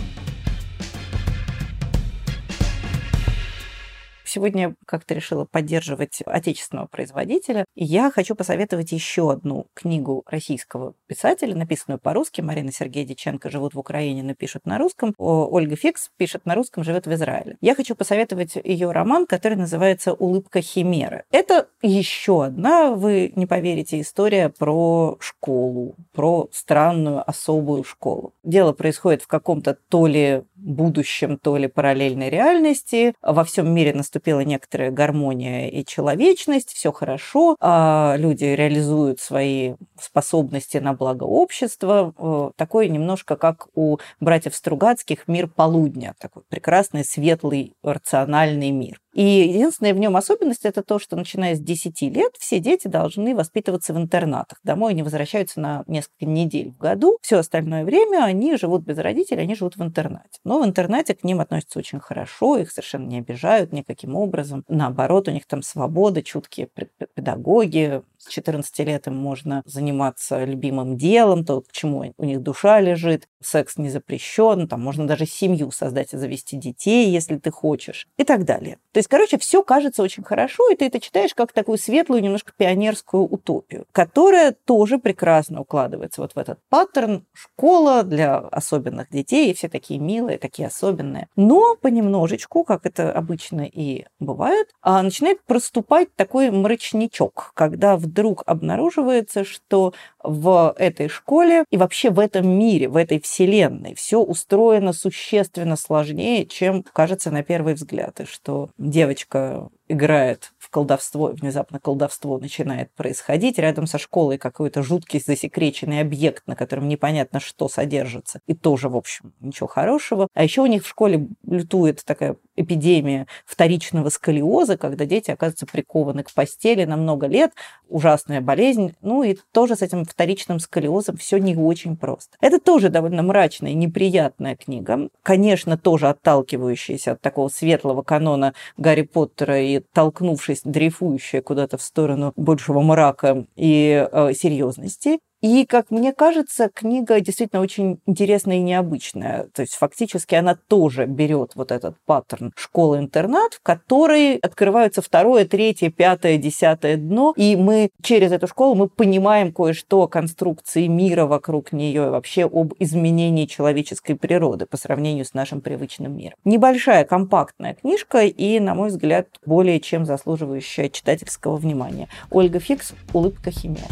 Сегодня 4.32 4.76
как-то 4.86 5.12
решила 5.12 5.44
поддерживать 5.44 6.22
отечественного 6.24 6.86
производителя. 6.86 7.64
И 7.74 7.84
я 7.84 8.12
хочу 8.12 8.36
посоветовать 8.36 8.92
еще 8.92 9.32
одну 9.32 9.66
книгу 9.74 10.22
российского 10.24 10.94
писателя, 11.08 11.56
написанную 11.56 11.98
по-русски. 11.98 12.40
Марина 12.40 12.70
Сергея 12.70 13.04
Диченко 13.04 13.50
живут 13.50 13.74
в 13.74 13.80
Украине, 13.80 14.22
но 14.22 14.36
пишут 14.36 14.66
на 14.66 14.78
русском. 14.78 15.14
Ольга 15.18 15.74
Фикс 15.74 16.10
пишет 16.16 16.46
на 16.46 16.54
русском, 16.54 16.84
живет 16.84 17.08
в 17.08 17.12
Израиле. 17.12 17.56
Я 17.60 17.74
хочу 17.74 17.96
посоветовать 17.96 18.54
ее 18.54 18.92
роман, 18.92 19.26
который 19.26 19.56
называется 19.56 20.12
«Улыбка 20.12 20.60
Химеры». 20.62 21.24
Это 21.32 21.66
еще 21.82 22.44
одна, 22.44 22.92
вы 22.92 23.32
не 23.34 23.46
поверите, 23.46 24.00
история 24.00 24.48
про 24.48 25.16
школу, 25.18 25.96
про 26.12 26.48
странную 26.52 27.28
особую 27.28 27.82
школу. 27.82 28.32
Дело 28.44 28.74
происходит 28.74 29.22
в 29.22 29.26
каком-то 29.26 29.76
то 29.88 30.06
ли 30.06 30.44
будущем, 30.62 31.38
то 31.38 31.56
ли 31.56 31.68
параллельной 31.68 32.30
реальности. 32.30 33.14
Во 33.22 33.44
всем 33.44 33.72
мире 33.72 33.92
наступила 33.92 34.40
некоторая 34.40 34.90
гармония 34.90 35.68
и 35.68 35.84
человечность, 35.84 36.72
все 36.72 36.92
хорошо, 36.92 37.56
а 37.60 38.14
люди 38.18 38.44
реализуют 38.44 39.20
свои 39.20 39.74
способности 40.00 40.78
на 40.78 40.92
благо 40.92 41.24
общества. 41.24 42.14
Э, 42.18 42.50
такое 42.56 42.88
немножко 42.88 43.36
как 43.36 43.68
у 43.74 43.98
братьев 44.20 44.54
Стругацких 44.54 45.28
мир 45.28 45.48
полудня, 45.48 46.14
такой 46.18 46.42
прекрасный, 46.48 47.04
светлый, 47.04 47.74
рациональный 47.82 48.70
мир. 48.70 49.00
И 49.12 49.22
единственная 49.22 49.94
в 49.94 49.98
нем 49.98 50.16
особенность 50.16 50.64
это 50.64 50.82
то, 50.82 50.98
что 50.98 51.16
начиная 51.16 51.54
с 51.54 51.60
10 51.60 52.00
лет 52.02 52.32
все 52.38 52.60
дети 52.60 52.88
должны 52.88 53.34
воспитываться 53.34 53.92
в 53.92 53.98
интернатах. 53.98 54.58
Домой 54.62 54.92
они 54.92 55.02
возвращаются 55.02 55.60
на 55.60 55.84
несколько 55.86 56.26
недель 56.26 56.70
в 56.70 56.78
году. 56.78 57.18
Все 57.22 57.38
остальное 57.38 57.84
время 57.84 58.24
они 58.24 58.56
живут 58.56 58.84
без 58.84 58.98
родителей, 58.98 59.42
они 59.42 59.54
живут 59.54 59.76
в 59.76 59.82
интернате. 59.82 60.38
Но 60.44 60.60
в 60.60 60.64
интернате 60.64 61.14
к 61.14 61.24
ним 61.24 61.40
относятся 61.40 61.78
очень 61.78 62.00
хорошо, 62.00 62.56
их 62.56 62.70
совершенно 62.70 63.06
не 63.06 63.18
обижают 63.18 63.72
никаким 63.72 64.14
образом. 64.14 64.64
Наоборот, 64.68 65.28
у 65.28 65.32
них 65.32 65.46
там 65.46 65.62
свобода, 65.62 66.22
чуткие 66.22 66.68
педагоги, 67.14 68.02
с 68.20 68.28
14 68.28 68.78
лет 68.80 69.06
им 69.06 69.16
можно 69.16 69.62
заниматься 69.64 70.44
любимым 70.44 70.96
делом, 70.96 71.44
то, 71.44 71.62
к 71.62 71.72
чему 71.72 72.12
у 72.16 72.24
них 72.24 72.42
душа 72.42 72.80
лежит, 72.80 73.26
секс 73.42 73.78
не 73.78 73.88
запрещен, 73.88 74.68
там 74.68 74.80
можно 74.82 75.06
даже 75.06 75.24
семью 75.26 75.70
создать 75.70 76.12
и 76.12 76.18
завести 76.18 76.56
детей, 76.56 77.10
если 77.10 77.38
ты 77.38 77.50
хочешь, 77.50 78.06
и 78.18 78.24
так 78.24 78.44
далее. 78.44 78.78
То 78.92 78.98
есть, 78.98 79.08
короче, 79.08 79.38
все 79.38 79.62
кажется 79.62 80.02
очень 80.02 80.22
хорошо, 80.22 80.70
и 80.70 80.76
ты 80.76 80.86
это 80.86 81.00
читаешь 81.00 81.34
как 81.34 81.52
такую 81.52 81.78
светлую, 81.78 82.22
немножко 82.22 82.52
пионерскую 82.56 83.24
утопию, 83.24 83.86
которая 83.92 84.54
тоже 84.64 84.98
прекрасно 84.98 85.62
укладывается 85.62 86.20
вот 86.20 86.32
в 86.34 86.38
этот 86.38 86.58
паттерн 86.68 87.24
школа 87.32 88.02
для 88.02 88.36
особенных 88.36 89.08
детей, 89.10 89.50
и 89.50 89.54
все 89.54 89.68
такие 89.68 89.98
милые, 89.98 90.38
такие 90.38 90.68
особенные. 90.68 91.28
Но 91.36 91.76
понемножечку, 91.76 92.64
как 92.64 92.84
это 92.84 93.12
обычно 93.12 93.62
и 93.62 94.04
бывает, 94.18 94.68
а, 94.82 95.02
начинает 95.02 95.42
проступать 95.44 96.14
такой 96.14 96.50
мрачничок, 96.50 97.52
когда 97.54 97.96
в 97.96 98.09
вдруг 98.10 98.42
обнаруживается, 98.46 99.44
что 99.44 99.94
в 100.22 100.74
этой 100.76 101.08
школе 101.08 101.64
и 101.70 101.76
вообще 101.76 102.10
в 102.10 102.18
этом 102.18 102.48
мире, 102.48 102.88
в 102.88 102.96
этой 102.96 103.20
вселенной 103.20 103.94
все 103.94 104.20
устроено 104.20 104.92
существенно 104.92 105.76
сложнее, 105.76 106.44
чем 106.46 106.84
кажется 106.92 107.30
на 107.30 107.42
первый 107.42 107.74
взгляд, 107.74 108.20
и 108.20 108.24
что 108.24 108.70
девочка 108.78 109.68
играет 109.88 110.52
в 110.60 110.68
колдовство, 110.68 111.28
внезапно 111.28 111.80
колдовство 111.80 112.38
начинает 112.38 112.92
происходить. 112.92 113.58
Рядом 113.58 113.86
со 113.86 113.98
школой 113.98 114.36
какой-то 114.36 114.82
жуткий 114.82 115.18
засекреченный 115.18 116.00
объект, 116.00 116.46
на 116.46 116.54
котором 116.54 116.86
непонятно, 116.86 117.40
что 117.40 117.68
содержится. 117.68 118.40
И 118.46 118.54
тоже, 118.54 118.90
в 118.90 118.96
общем, 118.96 119.32
ничего 119.40 119.66
хорошего. 119.66 120.28
А 120.34 120.44
еще 120.44 120.60
у 120.60 120.66
них 120.66 120.84
в 120.84 120.88
школе 120.88 121.28
лютует 121.46 122.04
такая 122.04 122.36
эпидемия 122.56 123.26
вторичного 123.46 124.10
сколиоза, 124.10 124.76
когда 124.76 125.06
дети 125.06 125.30
оказываются 125.30 125.64
прикованы 125.64 126.22
к 126.22 126.32
постели 126.32 126.84
на 126.84 126.96
много 126.96 127.26
лет. 127.26 127.52
Ужасная 127.88 128.42
болезнь. 128.42 128.94
Ну 129.00 129.22
и 129.22 129.38
тоже 129.52 129.76
с 129.76 129.82
этим 129.82 130.04
вторичным 130.04 130.60
сколиозом 130.60 131.16
все 131.16 131.38
не 131.38 131.56
очень 131.56 131.96
просто. 131.96 132.36
Это 132.42 132.60
тоже 132.60 132.90
довольно 132.90 133.22
мрачная 133.22 133.70
и 133.70 133.74
неприятная 133.74 134.56
книга. 134.56 135.08
Конечно, 135.22 135.78
тоже 135.78 136.08
отталкивающаяся 136.08 137.12
от 137.12 137.22
такого 137.22 137.48
светлого 137.48 138.02
канона 138.02 138.52
Гарри 138.76 139.02
Поттера 139.02 139.58
и 139.58 139.80
толкнувшись, 139.92 140.49
дрейфующая 140.64 141.42
куда-то 141.42 141.78
в 141.78 141.82
сторону 141.82 142.32
большего 142.36 142.80
мрака 142.80 143.46
и 143.56 144.08
э, 144.10 144.32
серьезности. 144.34 145.18
И, 145.40 145.64
как 145.64 145.90
мне 145.90 146.12
кажется, 146.12 146.68
книга 146.68 147.20
действительно 147.20 147.62
очень 147.62 147.98
интересная 148.06 148.56
и 148.56 148.60
необычная. 148.60 149.48
То 149.54 149.62
есть 149.62 149.74
фактически 149.74 150.34
она 150.34 150.54
тоже 150.54 151.06
берет 151.06 151.52
вот 151.54 151.72
этот 151.72 151.96
паттерн 152.04 152.52
школы-интернат, 152.56 153.54
в 153.54 153.62
которой 153.62 154.36
открываются 154.36 155.00
второе, 155.00 155.46
третье, 155.46 155.90
пятое, 155.90 156.36
десятое 156.36 156.96
дно, 156.96 157.32
и 157.36 157.56
мы 157.56 157.90
через 158.02 158.32
эту 158.32 158.48
школу 158.48 158.74
мы 158.74 158.88
понимаем 158.88 159.52
кое-что 159.52 160.02
о 160.02 160.08
конструкции 160.08 160.86
мира 160.86 161.24
вокруг 161.24 161.72
нее 161.72 162.06
и 162.06 162.10
вообще 162.10 162.44
об 162.44 162.74
изменении 162.78 163.46
человеческой 163.46 164.14
природы 164.14 164.66
по 164.66 164.76
сравнению 164.76 165.24
с 165.24 165.32
нашим 165.32 165.62
привычным 165.62 166.16
миром. 166.16 166.34
Небольшая, 166.44 167.04
компактная 167.04 167.74
книжка 167.74 168.24
и, 168.26 168.60
на 168.60 168.74
мой 168.74 168.88
взгляд, 168.88 169.28
более 169.46 169.80
чем 169.80 170.04
заслуживающая 170.04 170.90
читательского 170.90 171.56
внимания. 171.56 172.08
Ольга 172.30 172.60
Фикс 172.60 172.92
«Улыбка 173.14 173.50
химера». 173.50 173.88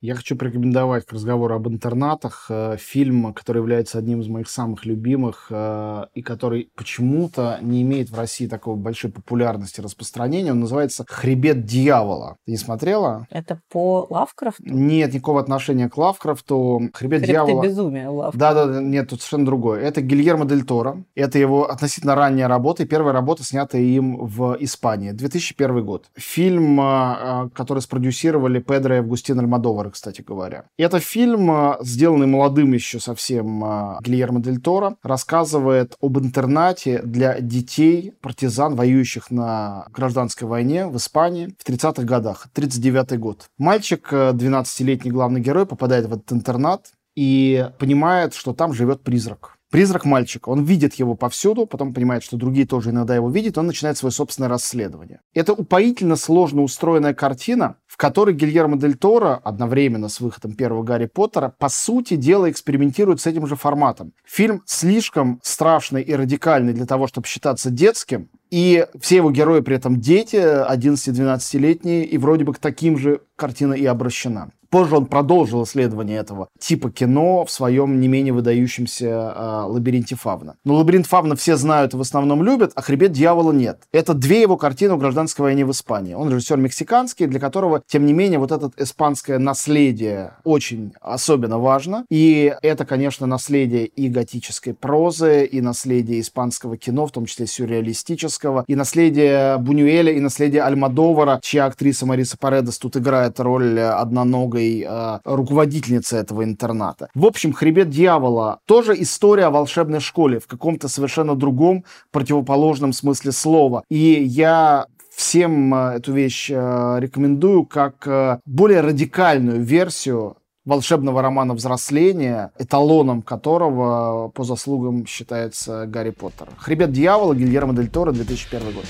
Я 0.00 0.14
хочу 0.14 0.36
порекомендовать 0.36 1.06
к 1.06 1.12
разговору 1.12 1.56
об 1.56 1.66
интернатах 1.66 2.46
э, 2.50 2.76
фильм, 2.78 3.34
который 3.34 3.58
является 3.58 3.98
одним 3.98 4.20
из 4.20 4.28
моих 4.28 4.48
самых 4.48 4.86
любимых 4.86 5.48
э, 5.50 6.04
и 6.14 6.22
который 6.22 6.70
почему-то 6.76 7.58
не 7.62 7.82
имеет 7.82 8.08
в 8.08 8.14
России 8.14 8.46
такой 8.46 8.76
большой 8.76 9.10
популярности 9.10 9.80
распространения. 9.80 10.52
Он 10.52 10.60
называется 10.60 11.04
«Хребет 11.08 11.64
дьявола». 11.64 12.36
Ты 12.46 12.52
не 12.52 12.58
смотрела? 12.58 13.26
Это 13.30 13.60
по 13.72 14.06
Лавкрафту? 14.08 14.62
Нет 14.64 15.14
никакого 15.14 15.40
отношения 15.40 15.88
к 15.88 15.98
Лавкрафту. 15.98 16.90
«Хребет 16.94 17.22
Хребты 17.22 17.26
дьявола». 17.26 17.62
безумие 17.64 18.06
Лавкрафт. 18.06 18.38
Да-да, 18.38 18.80
нет, 18.80 19.08
тут 19.08 19.20
совершенно 19.20 19.46
другое. 19.46 19.80
Это 19.80 20.00
Гильермо 20.00 20.44
Дель 20.44 20.64
Торо. 20.64 21.02
Это 21.16 21.40
его 21.40 21.68
относительно 21.68 22.14
ранняя 22.14 22.46
работа 22.46 22.84
и 22.84 22.86
первая 22.86 23.12
работа, 23.12 23.42
снятая 23.42 23.82
им 23.82 24.16
в 24.16 24.56
Испании. 24.60 25.10
2001 25.10 25.84
год. 25.84 26.06
Фильм, 26.14 26.80
э, 26.80 27.50
который 27.52 27.80
спродюсировали 27.80 28.60
Педро 28.60 28.94
и 28.94 28.98
Августин 28.98 29.40
Альмадовар 29.40 29.87
Торо, 29.88 29.90
кстати 29.90 30.22
говоря. 30.22 30.64
Это 30.78 31.00
фильм, 31.00 31.50
а, 31.50 31.78
сделанный 31.80 32.26
молодым 32.26 32.72
еще 32.72 33.00
совсем 33.00 33.64
а, 33.64 33.98
Гильермо 34.02 34.40
Дель 34.40 34.60
Торо, 34.60 34.96
рассказывает 35.02 35.96
об 36.00 36.18
интернате 36.18 37.00
для 37.02 37.40
детей, 37.40 38.12
партизан, 38.20 38.74
воюющих 38.74 39.30
на 39.30 39.86
гражданской 39.92 40.46
войне 40.46 40.86
в 40.86 40.96
Испании 40.96 41.54
в 41.58 41.68
30-х 41.68 42.02
годах, 42.04 42.48
39-й 42.54 43.18
год. 43.18 43.48
Мальчик, 43.58 44.12
12-летний 44.12 45.10
а, 45.10 45.14
главный 45.14 45.40
герой, 45.40 45.66
попадает 45.66 46.06
в 46.06 46.12
этот 46.12 46.32
интернат, 46.32 46.92
и 47.16 47.68
понимает, 47.80 48.32
что 48.32 48.52
там 48.52 48.72
живет 48.72 49.02
призрак. 49.02 49.57
Призрак 49.70 50.06
мальчика. 50.06 50.48
Он 50.48 50.64
видит 50.64 50.94
его 50.94 51.14
повсюду, 51.14 51.66
потом 51.66 51.92
понимает, 51.92 52.22
что 52.22 52.38
другие 52.38 52.66
тоже 52.66 52.90
иногда 52.90 53.14
его 53.14 53.28
видят, 53.28 53.58
он 53.58 53.66
начинает 53.66 53.98
свое 53.98 54.12
собственное 54.12 54.48
расследование. 54.48 55.20
Это 55.34 55.52
упоительно 55.52 56.16
сложно 56.16 56.62
устроенная 56.62 57.12
картина, 57.12 57.76
в 57.86 57.98
которой 57.98 58.34
Гильермо 58.34 58.78
Дель 58.78 58.96
Торо 58.96 59.36
одновременно 59.36 60.08
с 60.08 60.20
выходом 60.20 60.54
первого 60.54 60.82
Гарри 60.82 61.06
Поттера, 61.06 61.54
по 61.58 61.68
сути 61.68 62.16
дела, 62.16 62.50
экспериментирует 62.50 63.20
с 63.20 63.26
этим 63.26 63.46
же 63.46 63.56
форматом. 63.56 64.12
Фильм 64.24 64.62
слишком 64.64 65.38
страшный 65.42 66.02
и 66.02 66.14
радикальный 66.14 66.72
для 66.72 66.86
того, 66.86 67.06
чтобы 67.06 67.26
считаться 67.26 67.70
детским, 67.70 68.30
и 68.50 68.86
все 68.98 69.16
его 69.16 69.30
герои 69.30 69.60
при 69.60 69.76
этом 69.76 70.00
дети, 70.00 70.36
11-12-летние, 70.36 72.06
и 72.06 72.16
вроде 72.16 72.44
бы 72.44 72.54
к 72.54 72.58
таким 72.58 72.96
же 72.96 73.20
картина 73.36 73.74
и 73.74 73.84
обращена. 73.84 74.50
Позже 74.70 74.96
он 74.96 75.06
продолжил 75.06 75.64
исследование 75.64 76.18
этого 76.18 76.48
типа 76.58 76.90
кино 76.90 77.44
в 77.44 77.50
своем 77.50 78.00
не 78.00 78.08
менее 78.08 78.32
выдающемся 78.34 79.06
э, 79.06 79.62
«Лабиринте 79.66 80.14
Фавна». 80.14 80.56
Но 80.64 80.74
«Лабиринт 80.74 81.06
Фавна» 81.06 81.36
все 81.36 81.56
знают 81.56 81.94
и 81.94 81.96
в 81.96 82.00
основном 82.00 82.42
любят, 82.42 82.72
а 82.74 82.82
«Хребет 82.82 83.12
дьявола» 83.12 83.52
нет. 83.52 83.82
Это 83.92 84.12
две 84.12 84.42
его 84.42 84.56
картины 84.56 84.94
в 84.94 84.98
гражданской 84.98 85.44
войне 85.44 85.64
в 85.64 85.70
Испании. 85.70 86.14
Он 86.14 86.28
режиссер 86.28 86.58
мексиканский, 86.58 87.26
для 87.26 87.40
которого, 87.40 87.82
тем 87.86 88.04
не 88.04 88.12
менее, 88.12 88.38
вот 88.38 88.52
это 88.52 88.70
испанское 88.76 89.38
наследие 89.38 90.34
очень 90.44 90.92
особенно 91.00 91.58
важно. 91.58 92.04
И 92.10 92.54
это, 92.62 92.84
конечно, 92.84 93.26
наследие 93.26 93.86
и 93.86 94.08
готической 94.08 94.74
прозы, 94.74 95.46
и 95.46 95.60
наследие 95.60 96.20
испанского 96.20 96.76
кино, 96.76 97.06
в 97.06 97.12
том 97.12 97.26
числе 97.26 97.46
сюрреалистического, 97.46 98.64
и 98.66 98.74
наследие 98.74 99.56
Бунюэля, 99.58 100.12
и 100.12 100.20
наследие 100.20 100.62
Альмадовара, 100.62 101.40
чья 101.42 101.66
актриса 101.66 102.04
Мариса 102.04 102.36
Паредес 102.36 102.78
тут 102.78 102.96
играет 102.96 103.40
роль 103.40 103.80
одноногой 103.80 104.57
строгой 104.58 104.84
э, 104.86 105.18
руководительницы 105.24 106.16
этого 106.16 106.44
интерната. 106.44 107.08
В 107.14 107.24
общем, 107.26 107.52
«Хребет 107.52 107.90
дьявола» 107.90 108.60
тоже 108.66 109.00
история 109.00 109.46
о 109.46 109.50
волшебной 109.50 110.00
школе 110.00 110.40
в 110.40 110.46
каком-то 110.46 110.88
совершенно 110.88 111.34
другом, 111.34 111.84
противоположном 112.10 112.92
смысле 112.92 113.32
слова. 113.32 113.84
И 113.88 114.22
я 114.22 114.86
всем 115.14 115.74
э, 115.74 115.96
эту 115.96 116.12
вещь 116.12 116.50
э, 116.50 116.96
рекомендую 117.00 117.64
как 117.66 118.06
э, 118.06 118.38
более 118.44 118.80
радикальную 118.80 119.62
версию 119.62 120.36
волшебного 120.64 121.22
романа 121.22 121.54
взросления, 121.54 122.50
эталоном 122.58 123.22
которого 123.22 124.28
по 124.28 124.44
заслугам 124.44 125.06
считается 125.06 125.86
Гарри 125.86 126.10
Поттер. 126.10 126.48
«Хребет 126.58 126.92
дьявола» 126.92 127.34
Гильермо 127.34 127.74
Дель 127.74 127.88
Торо, 127.88 128.12
2001 128.12 128.74
год. 128.74 128.84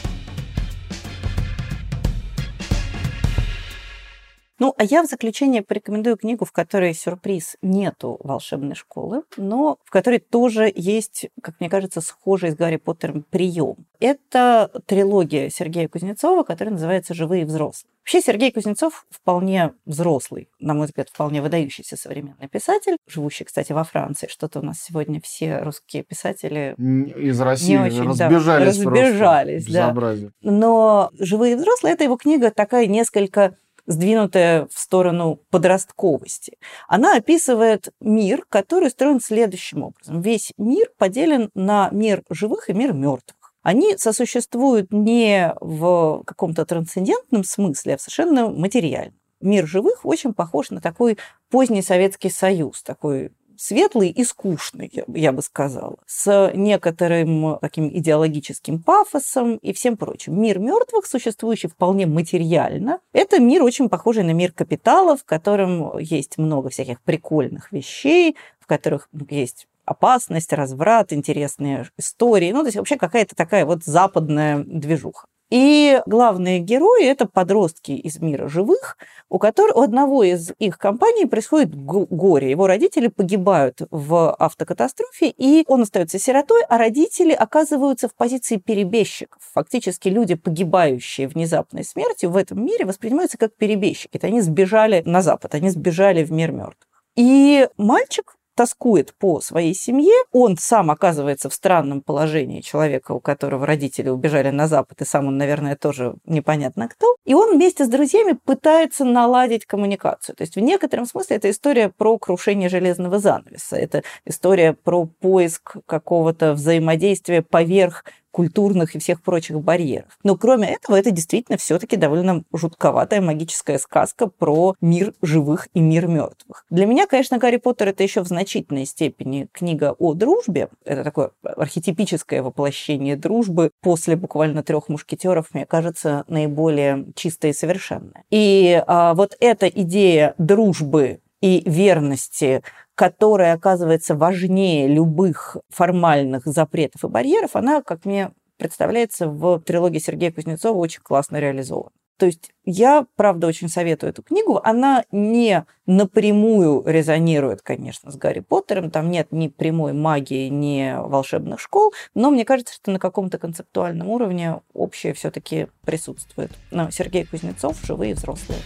Ну, 4.59 4.75
а 4.77 4.85
я 4.85 5.03
в 5.03 5.07
заключение 5.07 5.63
порекомендую 5.63 6.17
книгу, 6.17 6.45
в 6.45 6.53
которой 6.53 6.95
сюрприз 6.95 7.57
нету 7.63 8.19
волшебной 8.23 8.75
школы, 8.75 9.23
но 9.37 9.79
в 9.85 9.91
которой 9.91 10.19
тоже 10.19 10.73
есть, 10.75 11.29
как 11.43 11.61
мне 11.61 11.71
кажется, 11.71 12.01
схожий 12.01 12.51
с 12.51 12.57
Гарри 12.57 12.77
Поттером 12.77 13.25
прием. 13.29 13.87
Это 14.01 14.71
трилогия 14.87 15.49
Сергея 15.51 15.89
Кузнецова, 15.89 16.43
которая 16.43 16.73
называется 16.73 17.15
«Живые 17.15 17.45
взрослые». 17.45 17.93
Вообще 18.01 18.23
Сергей 18.23 18.51
Кузнецов 18.51 19.05
вполне 19.11 19.75
взрослый, 19.85 20.49
на 20.61 20.73
мой 20.73 20.87
взгляд, 20.87 21.11
вполне 21.11 21.43
выдающийся 21.43 21.97
современный 21.97 22.49
писатель, 22.49 22.97
живущий, 23.07 23.45
кстати, 23.45 23.73
во 23.73 23.85
Франции. 23.85 24.29
Что-то 24.29 24.61
у 24.61 24.63
нас 24.63 24.81
сегодня 24.81 25.21
все 25.21 25.59
русские 25.59 26.05
писатели 26.05 26.75
из 26.79 27.39
России 27.41 27.73
не 27.73 27.79
очень, 27.81 28.09
разбежались, 28.09 28.79
да, 28.79 28.91
разбежались, 28.91 29.67
да. 29.67 29.95
Но 30.41 31.11
«Живые 31.19 31.57
взрослые»— 31.57 31.93
это 31.95 32.05
его 32.05 32.17
книга 32.17 32.51
такая 32.51 32.87
несколько 32.87 33.57
сдвинутая 33.89 34.69
в 34.73 34.79
сторону 34.79 35.41
подростковости. 35.51 36.59
Она 36.87 37.17
описывает 37.17 37.93
мир, 38.01 38.45
который 38.49 38.89
устроен 38.89 39.21
следующим 39.21 39.83
образом. 39.83 40.21
Весь 40.21 40.53
мир 40.59 40.93
поделен 40.99 41.51
на 41.55 41.89
мир 41.91 42.23
живых 42.31 42.69
и 42.69 42.75
мир 42.75 42.93
мертвых. 42.93 43.55
Они 43.63 43.97
сосуществуют 43.97 44.93
не 44.93 45.55
в 45.61 46.23
каком-то 46.25 46.65
трансцендентном 46.65 47.45
смысле, 47.45 47.95
а 47.95 47.97
в 47.97 48.03
совершенно 48.03 48.49
материальном. 48.49 49.19
Мир 49.41 49.67
живых 49.67 50.05
очень 50.05 50.35
похож 50.35 50.71
на 50.71 50.81
такой 50.81 51.17
поздний 51.51 51.83
Советский 51.83 52.31
Союз, 52.31 52.83
такой 52.83 53.33
светлый 53.59 54.11
и 54.11 54.25
скучный, 54.25 54.91
я 55.09 55.33
бы 55.33 55.43
сказала, 55.43 55.97
с 56.07 56.53
некоторым 56.55 57.59
таким 57.61 57.89
идеологическим 57.89 58.83
пафосом 58.83 59.57
и 59.57 59.73
всем 59.73 59.97
прочим. 59.97 60.41
Мир 60.41 60.59
мертвых, 60.59 61.07
существующий 61.07 61.69
вполне 61.69 62.07
материально, 62.07 63.01
это 63.13 63.41
мир 63.41 63.63
очень 63.63 63.89
похожий 63.89 64.23
на 64.23 64.33
мир 64.33 64.53
капитала, 64.53 65.17
в 65.17 65.25
котором 65.25 65.99
есть 65.99 66.39
много 66.39 66.71
всяких 66.71 67.03
прикольных 67.03 67.73
вещей, 67.73 68.37
в 68.61 68.67
которых 68.67 69.09
есть 69.29 69.67
опасность, 69.85 70.53
разврат, 70.53 71.13
интересные 71.13 71.89
истории. 71.97 72.53
Ну, 72.53 72.61
то 72.61 72.67
есть 72.67 72.77
вообще 72.77 72.97
какая-то 72.97 73.35
такая 73.35 73.65
вот 73.65 73.85
западная 73.85 74.63
движуха. 74.65 75.27
И 75.51 76.03
главные 76.05 76.59
герои– 76.59 77.05
это 77.07 77.27
подростки 77.27 77.93
из 77.93 78.21
мира 78.21 78.49
живых, 78.49 78.99
у 79.31 79.39
которых 79.39 79.77
у 79.77 79.81
одного 79.81 80.23
из 80.23 80.53
их 80.59 80.79
компаний 80.79 81.25
происходит 81.25 81.75
горе. 81.75 82.51
Его 82.51 82.67
родители 82.67 83.09
погибают 83.09 83.81
в 83.91 84.35
автокатастрофе, 84.35 85.31
и 85.31 85.65
он 85.67 85.83
остается 85.83 86.19
сиротой, 86.19 86.63
а 86.69 86.77
родители 86.77 87.33
оказываются 87.33 88.09
в 88.09 88.15
позиции 88.15 88.57
перебежчиков. 88.57 89.41
Фактически 89.55 90.09
люди, 90.09 90.35
погибающие 90.35 91.29
внезапной 91.29 91.85
смертью 91.85 92.31
в 92.31 92.37
этом 92.37 92.65
мире, 92.65 92.85
воспринимаются 92.85 93.39
как 93.39 93.55
перебежчики. 93.55 94.17
Это 94.17 94.27
они 94.27 94.43
сбежали 94.43 95.03
на 95.07 95.23
Запад, 95.23 95.55
они 95.55 95.71
сбежали 95.71 96.25
в 96.25 96.31
мир 96.31 96.53
мертвых. 96.53 96.89
И 97.17 97.69
мальчик 97.77 98.37
тоскует 98.59 99.15
по 99.15 99.41
своей 99.41 99.73
семье, 99.73 100.25
он 100.33 100.57
сам 100.59 100.91
оказывается 100.91 101.49
в 101.49 101.55
странном 101.55 102.01
положении 102.01 102.61
человека, 102.61 103.13
у 103.13 103.21
которого 103.21 103.65
родители 103.65 104.09
убежали 104.09 104.51
на 104.51 104.67
Запад, 104.67 105.01
и 105.01 105.05
сам 105.05 105.29
он, 105.29 105.39
наверное, 105.39 105.77
тоже 105.77 106.17
непонятно 106.25 106.89
кто. 106.89 107.15
И 107.25 107.35
он 107.35 107.55
вместе 107.55 107.85
с 107.85 107.89
друзьями 107.89 108.33
пытается 108.33 109.05
наладить 109.05 109.65
коммуникацию. 109.65 110.35
То 110.35 110.43
есть 110.43 110.57
в 110.57 110.61
некотором 110.61 111.07
смысле 111.07 111.37
это 111.37 111.49
история 111.51 111.89
про 111.89 112.19
крушение 112.19 112.69
железного 112.69 113.21
занавеса, 113.21 113.77
это 113.77 114.03
история 114.25 114.73
про 114.73 115.07
поиск 115.07 115.77
какого-то 115.87 116.55
взаимодействия 116.55 117.43
поверх 117.43 118.05
культурных 118.31 118.95
и 118.95 118.99
всех 118.99 119.23
прочих 119.23 119.61
барьеров. 119.61 120.19
Но 120.23 120.37
кроме 120.37 120.75
этого, 120.75 120.97
это 120.97 121.11
действительно 121.11 121.59
все-таки 121.59 121.97
довольно 121.97 122.45
жутковатая 122.53 123.21
магическая 123.21 123.79
сказка 123.79 124.27
про 124.27 124.75
мир 124.81 125.15
живых 125.23 125.69
и 125.75 125.81
мир 125.81 126.07
мертвых. 126.07 126.65
Для 126.71 126.87
меня, 126.87 127.07
конечно, 127.07 127.39
Гарри 127.39 127.57
Поттер 127.57 127.89
это 127.89 128.03
еще 128.03 128.23
в 128.23 128.29
значительной 128.29 128.87
степени 128.87 129.49
книга 129.53 129.95
о 129.99 130.15
дружбе. 130.15 130.69
Это 130.85 131.05
такое 131.05 131.31
архетипическое 131.43 132.43
воплощение 132.43 133.17
дружбы 133.17 133.71
после 133.81 134.17
буквально 134.17 134.63
трех 134.63 134.89
мушкетеров, 134.89 135.55
мне 135.55 135.67
кажется, 135.67 136.25
наиболее 136.29 137.07
чистое 137.15 137.53
и 137.53 137.55
совершенное. 137.55 138.25
И 138.31 138.83
а, 138.87 139.15
вот 139.15 139.37
эта 139.41 139.69
идея 139.69 140.35
дружбы 140.39 141.21
и 141.41 141.63
верности 141.69 142.63
которая 142.99 143.55
оказывается 143.55 144.17
важнее 144.17 144.89
любых 144.89 145.57
формальных 145.69 146.47
запретов 146.47 147.05
и 147.05 147.09
барьеров, 147.09 147.55
она, 147.55 147.81
как 147.81 148.05
мне 148.05 148.33
представляется, 148.57 149.29
в 149.29 149.61
трилогии 149.61 150.01
Сергея 150.01 150.33
Кузнецова 150.33 150.77
очень 150.77 151.01
классно 151.01 151.37
реализована. 151.37 151.93
То 152.17 152.27
есть 152.27 152.51
я, 152.65 153.07
правда, 153.15 153.47
очень 153.47 153.69
советую 153.69 154.11
эту 154.11 154.25
книгу. 154.25 154.61
Она 154.65 155.05
не 155.13 155.65
напрямую 155.87 156.83
резонирует, 156.85 157.63
конечно, 157.63 158.11
с 158.11 158.17
Гарри 158.17 158.41
Поттером. 158.41 158.91
Там 158.91 159.13
нет 159.13 159.29
ни 159.31 159.47
прямой 159.47 159.93
магии, 159.93 160.49
ни 160.49 160.93
волшебных 160.99 161.61
школ. 161.61 161.93
Но 162.15 162.33
мне 162.33 162.45
кажется, 162.45 162.75
что 162.75 162.91
на 162.91 162.99
каком-то 162.99 163.39
концептуальном 163.39 164.09
уровне 164.09 164.61
общее 164.75 165.15
все-таки 165.15 165.69
присутствует. 165.87 166.51
Но 166.73 166.91
Сергей 166.91 167.25
Кузнецов 167.25 167.79
«Живые 167.85 168.15
взрослые». 168.15 168.59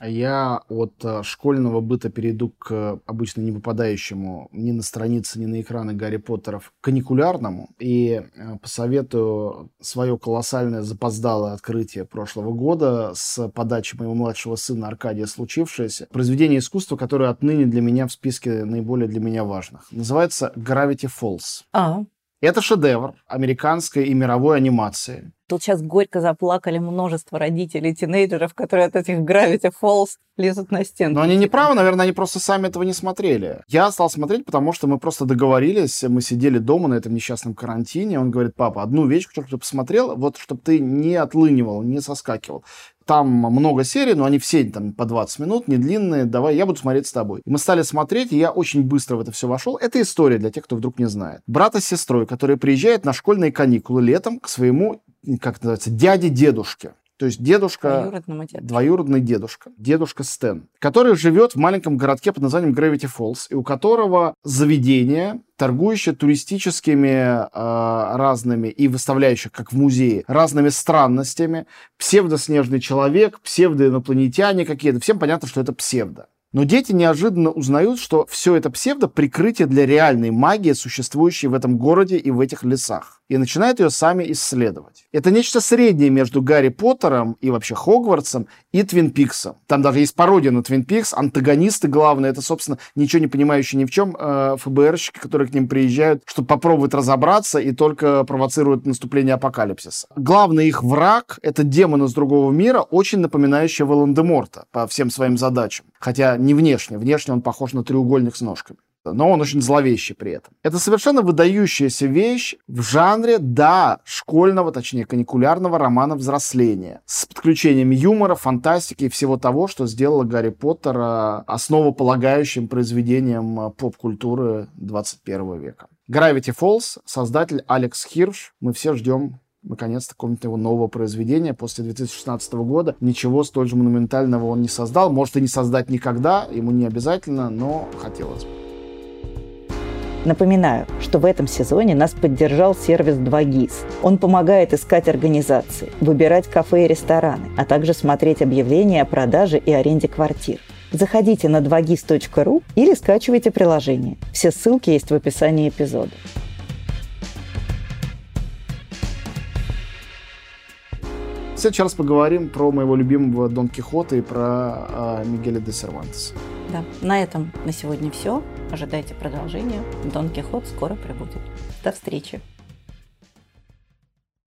Я 0.00 0.62
от 0.68 1.04
э, 1.04 1.22
школьного 1.22 1.80
быта 1.80 2.10
перейду 2.10 2.50
к 2.50 3.00
обычно 3.06 3.40
не 3.40 3.52
попадающему 3.52 4.48
ни 4.52 4.72
на 4.72 4.82
страницы, 4.82 5.38
ни 5.38 5.46
на 5.46 5.60
экраны 5.60 5.94
Гарри 5.94 6.18
Поттеров 6.18 6.72
каникулярному 6.80 7.70
и 7.78 8.22
э, 8.22 8.58
посоветую 8.60 9.70
свое 9.80 10.18
колоссальное 10.18 10.82
запоздалое 10.82 11.54
открытие 11.54 12.04
прошлого 12.04 12.52
года 12.52 13.12
с 13.14 13.48
подачи 13.48 13.96
моего 13.96 14.14
младшего 14.14 14.56
сына 14.56 14.88
Аркадия 14.88 15.26
случившееся. 15.26 16.08
Произведение 16.12 16.58
искусства, 16.58 16.96
которое 16.96 17.30
отныне 17.30 17.66
для 17.66 17.80
меня 17.80 18.06
в 18.06 18.12
списке 18.12 18.64
наиболее 18.64 19.08
для 19.08 19.20
меня 19.20 19.44
важных. 19.44 19.90
Называется 19.90 20.52
Gravity 20.56 21.08
Falls. 21.08 21.62
А. 21.72 22.04
Это 22.42 22.60
шедевр 22.60 23.14
американской 23.26 24.04
и 24.04 24.14
мировой 24.14 24.58
анимации 24.58 25.32
Тут 25.48 25.62
сейчас 25.62 25.80
горько 25.80 26.20
заплакали 26.20 26.78
множество 26.78 27.38
родителей, 27.38 27.94
тинейджеров, 27.94 28.52
которые 28.54 28.86
от 28.86 28.96
этих 28.96 29.18
Gravity 29.18 29.72
Falls 29.80 30.16
лезут 30.36 30.70
на 30.70 30.84
стену. 30.84 31.14
Но 31.14 31.20
они 31.22 31.36
не 31.36 31.46
правы, 31.46 31.74
наверное, 31.74 32.04
они 32.04 32.12
просто 32.12 32.40
сами 32.40 32.66
этого 32.66 32.82
не 32.82 32.92
смотрели. 32.92 33.62
Я 33.68 33.90
стал 33.90 34.10
смотреть, 34.10 34.44
потому 34.44 34.72
что 34.72 34.86
мы 34.86 34.98
просто 34.98 35.24
договорились, 35.24 36.02
мы 36.02 36.20
сидели 36.20 36.58
дома 36.58 36.88
на 36.88 36.94
этом 36.94 37.14
несчастном 37.14 37.54
карантине, 37.54 38.20
он 38.20 38.30
говорит, 38.30 38.54
папа, 38.56 38.82
одну 38.82 39.06
вещь, 39.06 39.26
которую 39.28 39.50
ты 39.50 39.58
посмотрел, 39.58 40.16
вот 40.16 40.36
чтобы 40.36 40.60
ты 40.62 40.78
не 40.78 41.14
отлынивал, 41.14 41.82
не 41.82 42.00
соскакивал. 42.00 42.64
Там 43.06 43.28
много 43.28 43.84
серий, 43.84 44.14
но 44.14 44.24
они 44.24 44.40
все 44.40 44.64
там 44.64 44.92
по 44.92 45.04
20 45.04 45.38
минут, 45.38 45.68
не 45.68 45.76
длинные. 45.76 46.24
Давай, 46.24 46.56
я 46.56 46.66
буду 46.66 46.80
смотреть 46.80 47.06
с 47.06 47.12
тобой. 47.12 47.40
Мы 47.44 47.58
стали 47.58 47.82
смотреть, 47.82 48.32
и 48.32 48.36
я 48.36 48.50
очень 48.50 48.82
быстро 48.82 49.14
в 49.14 49.20
это 49.20 49.30
все 49.30 49.46
вошел. 49.46 49.76
Это 49.76 50.02
история 50.02 50.38
для 50.38 50.50
тех, 50.50 50.64
кто 50.64 50.74
вдруг 50.74 50.98
не 50.98 51.06
знает. 51.06 51.40
Брата 51.46 51.80
с 51.80 51.84
сестрой, 51.84 52.26
которые 52.26 52.56
приезжают 52.56 53.04
на 53.04 53.12
школьные 53.12 53.52
каникулы 53.52 54.02
летом 54.02 54.40
к 54.40 54.48
своему, 54.48 55.02
как 55.40 55.60
называется, 55.60 55.90
дяде-дедушке. 55.90 56.92
То 57.18 57.24
есть 57.24 57.42
дедушка, 57.42 58.22
двоюродный 58.60 59.20
дедушка, 59.20 59.70
дедушка 59.78 60.22
Стэн, 60.22 60.68
который 60.78 61.16
живет 61.16 61.52
в 61.52 61.56
маленьком 61.56 61.96
городке 61.96 62.30
под 62.30 62.42
названием 62.42 62.74
Gravity 62.74 63.08
Falls, 63.10 63.46
и 63.48 63.54
у 63.54 63.62
которого 63.62 64.34
заведение, 64.44 65.40
торгующее 65.56 66.14
туристическими 66.14 67.46
э, 67.46 68.16
разными 68.16 68.68
и 68.68 68.86
выставляющее, 68.86 69.50
как 69.50 69.72
в 69.72 69.78
музее, 69.78 70.24
разными 70.26 70.68
странностями, 70.68 71.66
псевдоснежный 71.96 72.80
человек, 72.80 73.40
псевдоинопланетяне 73.40 74.66
какие-то. 74.66 75.00
Всем 75.00 75.18
понятно, 75.18 75.48
что 75.48 75.62
это 75.62 75.72
псевдо. 75.72 76.28
Но 76.56 76.64
дети 76.64 76.92
неожиданно 76.92 77.50
узнают, 77.50 78.00
что 78.00 78.24
все 78.30 78.54
это 78.54 78.70
псевдо 78.70 79.08
прикрытие 79.08 79.68
для 79.68 79.84
реальной 79.84 80.30
магии, 80.30 80.72
существующей 80.72 81.48
в 81.48 81.52
этом 81.52 81.76
городе 81.76 82.16
и 82.16 82.30
в 82.30 82.40
этих 82.40 82.64
лесах 82.64 83.16
и 83.28 83.36
начинают 83.38 83.80
ее 83.80 83.90
сами 83.90 84.30
исследовать. 84.32 85.06
Это 85.12 85.30
нечто 85.30 85.60
среднее 85.60 86.10
между 86.10 86.42
Гарри 86.42 86.68
Поттером 86.68 87.36
и 87.40 87.50
вообще 87.50 87.74
Хогвартсом 87.74 88.46
и 88.72 88.82
Твин 88.82 89.10
Пиксом. 89.10 89.56
Там 89.66 89.82
даже 89.82 90.00
есть 90.00 90.14
пародия 90.14 90.50
на 90.50 90.62
Твин 90.62 90.84
Пикс, 90.84 91.12
антагонисты 91.12 91.88
главные, 91.88 92.30
это, 92.30 92.42
собственно, 92.42 92.78
ничего 92.94 93.20
не 93.20 93.26
понимающие 93.26 93.80
ни 93.80 93.84
в 93.84 93.90
чем 93.90 94.16
э, 94.18 94.56
ФБРщики, 94.58 95.18
которые 95.18 95.48
к 95.48 95.54
ним 95.54 95.68
приезжают, 95.68 96.22
чтобы 96.26 96.48
попробовать 96.48 96.94
разобраться 96.94 97.58
и 97.58 97.72
только 97.72 98.24
провоцируют 98.24 98.86
наступление 98.86 99.34
апокалипсиса. 99.34 100.06
Главный 100.14 100.68
их 100.68 100.82
враг— 100.82 101.38
это 101.42 101.64
демон 101.64 102.04
из 102.04 102.14
другого 102.14 102.52
мира, 102.52 102.80
очень 102.80 103.18
напоминающий 103.18 103.84
Волан-де-Морта 103.84 104.66
по 104.70 104.86
всем 104.86 105.10
своим 105.10 105.36
задачам. 105.36 105.86
Хотя 105.98 106.36
не 106.46 106.54
внешне, 106.54 106.98
внешне 106.98 107.34
он 107.34 107.42
похож 107.42 107.74
на 107.74 107.84
треугольник 107.84 108.36
с 108.36 108.40
ножками 108.40 108.78
но 109.12 109.30
он 109.30 109.40
очень 109.40 109.62
зловещий 109.62 110.14
при 110.14 110.32
этом. 110.32 110.54
Это 110.62 110.78
совершенно 110.78 111.22
выдающаяся 111.22 112.06
вещь 112.06 112.56
в 112.66 112.82
жанре, 112.82 113.38
да, 113.38 114.00
школьного, 114.04 114.72
точнее, 114.72 115.06
каникулярного 115.06 115.78
романа 115.78 116.16
взросления, 116.16 117.00
с 117.06 117.26
подключением 117.26 117.90
юмора, 117.90 118.34
фантастики 118.34 119.04
и 119.04 119.08
всего 119.08 119.36
того, 119.36 119.68
что 119.68 119.86
сделало 119.86 120.24
Гарри 120.24 120.50
Поттера 120.50 121.40
основополагающим 121.46 122.68
произведением 122.68 123.60
э, 123.60 123.70
поп-культуры 123.70 124.68
21 124.74 125.60
века. 125.60 125.88
Gravity 126.10 126.54
Falls, 126.58 126.98
создатель 127.04 127.64
Алекс 127.66 128.04
Хирш. 128.04 128.54
Мы 128.60 128.72
все 128.72 128.94
ждем 128.94 129.40
наконец-то 129.66 130.14
какого-то 130.14 130.48
его 130.48 130.56
нового 130.56 130.86
произведения 130.86 131.54
после 131.54 131.84
2016 131.84 132.52
года. 132.54 132.96
Ничего 133.00 133.44
столь 133.44 133.68
же 133.68 133.76
монументального 133.76 134.46
он 134.46 134.62
не 134.62 134.68
создал. 134.68 135.12
Может 135.12 135.36
и 135.36 135.40
не 135.40 135.48
создать 135.48 135.90
никогда, 135.90 136.46
ему 136.50 136.70
не 136.70 136.86
обязательно, 136.86 137.50
но 137.50 137.88
хотелось 138.00 138.44
бы. 138.44 138.50
Напоминаю, 140.24 140.86
что 141.00 141.20
в 141.20 141.24
этом 141.24 141.46
сезоне 141.46 141.94
нас 141.94 142.10
поддержал 142.10 142.74
сервис 142.74 143.14
2GIS. 143.14 143.72
Он 144.02 144.18
помогает 144.18 144.74
искать 144.74 145.06
организации, 145.08 145.92
выбирать 146.00 146.48
кафе 146.48 146.84
и 146.84 146.88
рестораны, 146.88 147.46
а 147.56 147.64
также 147.64 147.94
смотреть 147.94 148.42
объявления 148.42 149.02
о 149.02 149.04
продаже 149.04 149.58
и 149.58 149.72
аренде 149.72 150.08
квартир. 150.08 150.58
Заходите 150.90 151.48
на 151.48 151.58
2gis.ru 151.58 152.62
или 152.74 152.94
скачивайте 152.94 153.52
приложение. 153.52 154.16
Все 154.32 154.50
ссылки 154.50 154.90
есть 154.90 155.10
в 155.10 155.14
описании 155.14 155.68
эпизода. 155.68 156.10
Сейчас 161.56 161.94
поговорим 161.94 162.50
про 162.50 162.70
моего 162.70 162.96
любимого 162.96 163.48
Дон 163.48 163.68
Кихота 163.68 164.14
и 164.16 164.20
про 164.20 165.22
э, 165.22 165.24
Мигеля 165.26 165.58
де 165.58 165.72
Сервантеса. 165.72 166.34
Да, 166.70 166.84
на 167.00 167.22
этом 167.22 167.50
на 167.64 167.72
сегодня 167.72 168.10
все. 168.10 168.42
Ожидайте 168.70 169.14
продолжения. 169.14 169.80
Дон 170.12 170.28
Кихот 170.28 170.66
скоро 170.66 170.96
прибудет. 170.96 171.40
До 171.82 171.92
встречи. 171.92 172.42